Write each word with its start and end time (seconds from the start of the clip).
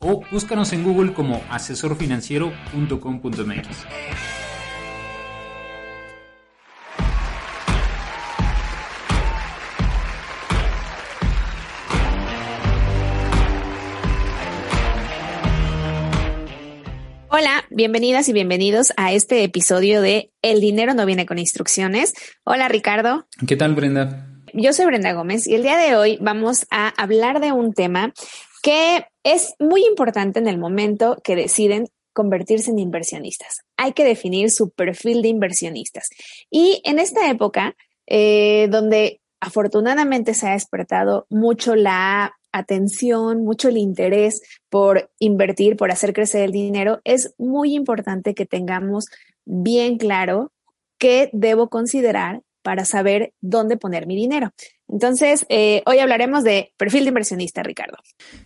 o 0.00 0.22
búscanos 0.30 0.72
en 0.72 0.84
Google 0.84 1.12
como 1.12 1.42
asesorfinanciero.com.mx. 1.50 3.66
Hola, 17.30 17.64
bienvenidas 17.70 18.28
y 18.28 18.32
bienvenidos 18.32 18.92
a 18.96 19.12
este 19.12 19.44
episodio 19.44 20.00
de 20.00 20.32
El 20.42 20.60
dinero 20.60 20.94
no 20.94 21.06
viene 21.06 21.24
con 21.26 21.38
instrucciones. 21.38 22.14
Hola 22.44 22.68
Ricardo. 22.68 23.28
¿Qué 23.46 23.54
tal 23.56 23.74
Brenda? 23.74 24.26
Yo 24.54 24.72
soy 24.72 24.86
Brenda 24.86 25.12
Gómez 25.12 25.46
y 25.46 25.54
el 25.54 25.62
día 25.62 25.76
de 25.76 25.94
hoy 25.94 26.18
vamos 26.20 26.66
a 26.70 26.88
hablar 27.00 27.40
de 27.40 27.52
un 27.52 27.74
tema 27.74 28.12
que 28.62 29.04
es 29.32 29.54
muy 29.58 29.84
importante 29.84 30.38
en 30.38 30.48
el 30.48 30.58
momento 30.58 31.18
que 31.22 31.36
deciden 31.36 31.88
convertirse 32.12 32.70
en 32.70 32.78
inversionistas. 32.78 33.60
Hay 33.76 33.92
que 33.92 34.04
definir 34.04 34.50
su 34.50 34.70
perfil 34.70 35.22
de 35.22 35.28
inversionistas. 35.28 36.08
Y 36.50 36.80
en 36.84 36.98
esta 36.98 37.30
época, 37.30 37.76
eh, 38.06 38.68
donde 38.70 39.20
afortunadamente 39.40 40.34
se 40.34 40.48
ha 40.48 40.52
despertado 40.52 41.26
mucho 41.30 41.76
la 41.76 42.34
atención, 42.50 43.44
mucho 43.44 43.68
el 43.68 43.76
interés 43.76 44.40
por 44.70 45.10
invertir, 45.18 45.76
por 45.76 45.92
hacer 45.92 46.12
crecer 46.12 46.42
el 46.42 46.52
dinero, 46.52 47.00
es 47.04 47.34
muy 47.38 47.74
importante 47.74 48.34
que 48.34 48.46
tengamos 48.46 49.06
bien 49.44 49.98
claro 49.98 50.52
qué 50.98 51.30
debo 51.32 51.68
considerar 51.68 52.42
para 52.62 52.84
saber 52.84 53.32
dónde 53.40 53.76
poner 53.76 54.06
mi 54.06 54.16
dinero. 54.16 54.52
Entonces, 54.88 55.46
eh, 55.48 55.82
hoy 55.86 55.98
hablaremos 55.98 56.44
de 56.44 56.72
perfil 56.76 57.04
de 57.04 57.08
inversionista, 57.08 57.62
Ricardo. 57.62 57.98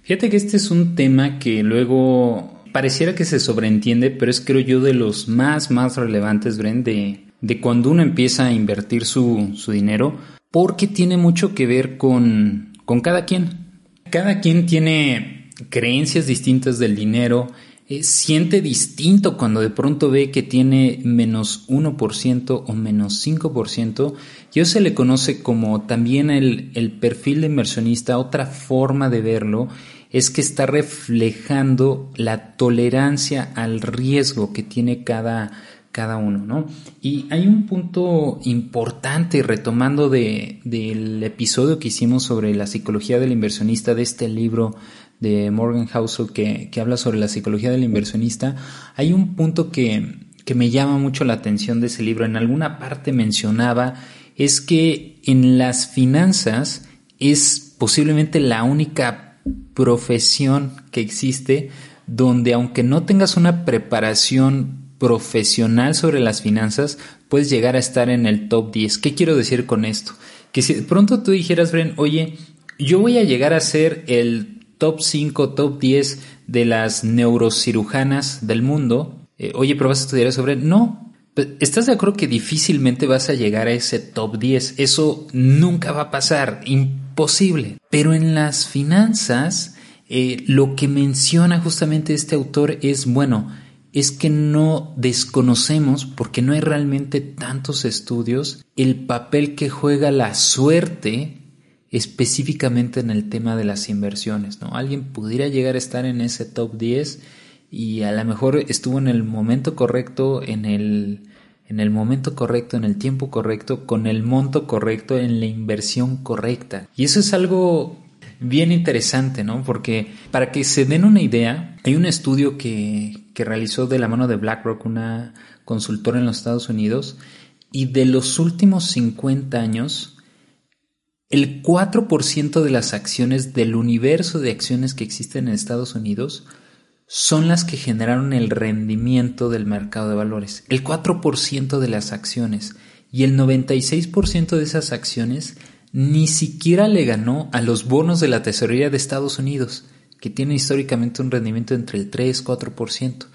Fíjate 0.02 0.28
que 0.28 0.36
este 0.36 0.56
es 0.56 0.70
un 0.70 0.94
tema 0.94 1.38
que 1.38 1.62
luego 1.62 2.62
pareciera 2.72 3.14
que 3.14 3.24
se 3.24 3.38
sobreentiende, 3.38 4.10
pero 4.10 4.30
es 4.30 4.40
creo 4.40 4.60
yo 4.60 4.80
de 4.80 4.94
los 4.94 5.28
más, 5.28 5.70
más 5.70 5.96
relevantes, 5.96 6.58
Bren, 6.58 6.82
de, 6.82 7.24
de 7.40 7.60
cuando 7.60 7.90
uno 7.90 8.02
empieza 8.02 8.46
a 8.46 8.52
invertir 8.52 9.04
su, 9.04 9.52
su 9.54 9.72
dinero, 9.72 10.18
porque 10.50 10.86
tiene 10.86 11.16
mucho 11.16 11.54
que 11.54 11.66
ver 11.66 11.96
con, 11.96 12.72
con 12.84 13.00
cada 13.00 13.24
quien. 13.24 13.66
Cada 14.10 14.40
quien 14.40 14.66
tiene 14.66 15.50
creencias 15.70 16.26
distintas 16.26 16.78
del 16.78 16.96
dinero, 16.96 17.48
eh, 17.92 18.02
siente 18.02 18.62
distinto 18.62 19.36
cuando 19.36 19.60
de 19.60 19.68
pronto 19.68 20.10
ve 20.10 20.30
que 20.30 20.42
tiene 20.42 21.00
menos 21.04 21.68
1% 21.68 22.64
o 22.66 22.72
menos 22.72 23.26
5%. 23.26 24.14
Y 24.54 24.64
se 24.64 24.80
le 24.80 24.94
conoce 24.94 25.42
como 25.42 25.82
también 25.82 26.30
el, 26.30 26.70
el 26.74 26.92
perfil 26.92 27.42
de 27.42 27.48
inversionista. 27.48 28.18
Otra 28.18 28.46
forma 28.46 29.10
de 29.10 29.20
verlo 29.20 29.68
es 30.10 30.30
que 30.30 30.40
está 30.40 30.66
reflejando 30.66 32.10
la 32.16 32.56
tolerancia 32.56 33.52
al 33.56 33.80
riesgo 33.80 34.52
que 34.52 34.62
tiene 34.62 35.04
cada, 35.04 35.52
cada 35.92 36.16
uno, 36.16 36.38
¿no? 36.38 36.66
Y 37.02 37.26
hay 37.30 37.46
un 37.46 37.66
punto 37.66 38.40
importante, 38.44 39.42
retomando 39.42 40.08
de, 40.08 40.60
del 40.64 41.22
episodio 41.22 41.78
que 41.78 41.88
hicimos 41.88 42.24
sobre 42.24 42.54
la 42.54 42.66
psicología 42.66 43.18
del 43.18 43.32
inversionista 43.32 43.94
de 43.94 44.02
este 44.02 44.28
libro 44.28 44.74
de 45.22 45.52
Morgan 45.52 45.86
Housel 45.86 46.32
que, 46.32 46.68
que 46.70 46.80
habla 46.80 46.96
sobre 46.96 47.18
la 47.18 47.28
psicología 47.28 47.70
del 47.70 47.84
inversionista, 47.84 48.56
hay 48.96 49.12
un 49.12 49.36
punto 49.36 49.70
que, 49.70 50.16
que 50.44 50.56
me 50.56 50.68
llama 50.68 50.98
mucho 50.98 51.24
la 51.24 51.34
atención 51.34 51.80
de 51.80 51.86
ese 51.86 52.02
libro. 52.02 52.24
En 52.24 52.36
alguna 52.36 52.80
parte 52.80 53.12
mencionaba 53.12 53.94
es 54.36 54.60
que 54.60 55.20
en 55.22 55.58
las 55.58 55.86
finanzas 55.86 56.88
es 57.20 57.74
posiblemente 57.78 58.40
la 58.40 58.64
única 58.64 59.38
profesión 59.74 60.72
que 60.90 61.00
existe 61.00 61.70
donde 62.08 62.52
aunque 62.54 62.82
no 62.82 63.04
tengas 63.04 63.36
una 63.36 63.64
preparación 63.64 64.82
profesional 64.98 65.94
sobre 65.94 66.18
las 66.18 66.42
finanzas, 66.42 66.98
puedes 67.28 67.48
llegar 67.48 67.76
a 67.76 67.78
estar 67.78 68.10
en 68.10 68.26
el 68.26 68.48
top 68.48 68.72
10. 68.72 68.98
¿Qué 68.98 69.14
quiero 69.14 69.36
decir 69.36 69.66
con 69.66 69.84
esto? 69.84 70.14
Que 70.50 70.62
si 70.62 70.74
de 70.74 70.82
pronto 70.82 71.22
tú 71.22 71.30
dijeras, 71.30 71.70
Bren, 71.70 71.94
oye, 71.96 72.38
yo 72.78 72.98
voy 72.98 73.18
a 73.18 73.24
llegar 73.24 73.54
a 73.54 73.60
ser 73.60 74.04
el 74.08 74.61
top 74.82 75.00
5, 75.00 75.50
top 75.50 75.78
10 75.78 76.18
de 76.48 76.64
las 76.64 77.04
neurocirujanas 77.04 78.48
del 78.48 78.62
mundo, 78.62 79.28
eh, 79.38 79.52
oye, 79.54 79.76
pero 79.76 79.90
vas 79.90 80.00
a 80.00 80.04
estudiar 80.06 80.32
sobre... 80.32 80.56
No, 80.56 81.14
¿estás 81.60 81.86
de 81.86 81.92
acuerdo 81.92 82.16
que 82.16 82.26
difícilmente 82.26 83.06
vas 83.06 83.28
a 83.28 83.34
llegar 83.34 83.68
a 83.68 83.70
ese 83.70 84.00
top 84.00 84.38
10? 84.40 84.74
Eso 84.78 85.28
nunca 85.32 85.92
va 85.92 86.02
a 86.02 86.10
pasar, 86.10 86.62
imposible. 86.64 87.78
Pero 87.90 88.12
en 88.12 88.34
las 88.34 88.66
finanzas, 88.66 89.76
eh, 90.08 90.42
lo 90.48 90.74
que 90.74 90.88
menciona 90.88 91.60
justamente 91.60 92.12
este 92.12 92.34
autor 92.34 92.78
es, 92.82 93.06
bueno, 93.06 93.52
es 93.92 94.10
que 94.10 94.30
no 94.30 94.94
desconocemos, 94.96 96.06
porque 96.06 96.42
no 96.42 96.54
hay 96.54 96.60
realmente 96.60 97.20
tantos 97.20 97.84
estudios, 97.84 98.64
el 98.74 98.96
papel 98.96 99.54
que 99.54 99.70
juega 99.70 100.10
la 100.10 100.34
suerte 100.34 101.41
específicamente 101.92 103.00
en 103.00 103.10
el 103.10 103.28
tema 103.28 103.54
de 103.54 103.64
las 103.64 103.88
inversiones. 103.90 104.60
¿no? 104.60 104.74
Alguien 104.74 105.04
pudiera 105.04 105.46
llegar 105.46 105.74
a 105.74 105.78
estar 105.78 106.06
en 106.06 106.22
ese 106.22 106.46
top 106.46 106.76
10 106.76 107.20
y 107.70 108.02
a 108.02 108.12
lo 108.12 108.24
mejor 108.24 108.56
estuvo 108.68 108.98
en 108.98 109.08
el 109.08 109.22
momento 109.22 109.76
correcto, 109.76 110.42
en 110.42 110.64
el, 110.64 111.20
en 111.68 111.80
el 111.80 111.90
momento 111.90 112.34
correcto, 112.34 112.78
en 112.78 112.84
el 112.84 112.96
tiempo 112.96 113.30
correcto, 113.30 113.86
con 113.86 114.06
el 114.06 114.22
monto 114.22 114.66
correcto, 114.66 115.18
en 115.18 115.38
la 115.38 115.46
inversión 115.46 116.16
correcta. 116.16 116.88
Y 116.96 117.04
eso 117.04 117.20
es 117.20 117.34
algo 117.34 117.98
bien 118.40 118.72
interesante, 118.72 119.44
¿no? 119.44 119.62
Porque 119.62 120.12
para 120.30 120.50
que 120.50 120.64
se 120.64 120.86
den 120.86 121.04
una 121.04 121.20
idea, 121.20 121.76
hay 121.84 121.94
un 121.94 122.06
estudio 122.06 122.56
que, 122.56 123.24
que 123.34 123.44
realizó 123.44 123.86
de 123.86 123.98
la 123.98 124.08
mano 124.08 124.28
de 124.28 124.36
BlackRock, 124.36 124.84
una 124.86 125.34
consultora 125.64 126.18
en 126.18 126.26
los 126.26 126.38
Estados 126.38 126.68
Unidos, 126.68 127.18
y 127.70 127.86
de 127.86 128.06
los 128.06 128.38
últimos 128.38 128.84
50 128.84 129.58
años, 129.58 130.11
el 131.32 131.62
4% 131.62 132.60
de 132.60 132.70
las 132.70 132.92
acciones 132.92 133.54
del 133.54 133.74
universo 133.74 134.38
de 134.38 134.50
acciones 134.50 134.92
que 134.92 135.02
existen 135.02 135.48
en 135.48 135.54
Estados 135.54 135.94
Unidos 135.94 136.44
son 137.06 137.48
las 137.48 137.64
que 137.64 137.78
generaron 137.78 138.34
el 138.34 138.50
rendimiento 138.50 139.48
del 139.48 139.64
mercado 139.64 140.10
de 140.10 140.14
valores. 140.14 140.64
El 140.68 140.84
4% 140.84 141.78
de 141.78 141.88
las 141.88 142.12
acciones 142.12 142.76
y 143.10 143.24
el 143.24 143.36
96% 143.38 144.56
de 144.56 144.62
esas 144.62 144.92
acciones 144.92 145.56
ni 145.92 146.28
siquiera 146.28 146.86
le 146.86 147.06
ganó 147.06 147.48
a 147.52 147.62
los 147.62 147.88
bonos 147.88 148.20
de 148.20 148.28
la 148.28 148.42
tesorería 148.42 148.90
de 148.90 148.98
Estados 148.98 149.38
Unidos, 149.38 149.84
que 150.20 150.28
tiene 150.28 150.54
históricamente 150.54 151.22
un 151.22 151.30
rendimiento 151.30 151.74
entre 151.74 151.98
el 151.98 152.10
3-4%. 152.10 153.26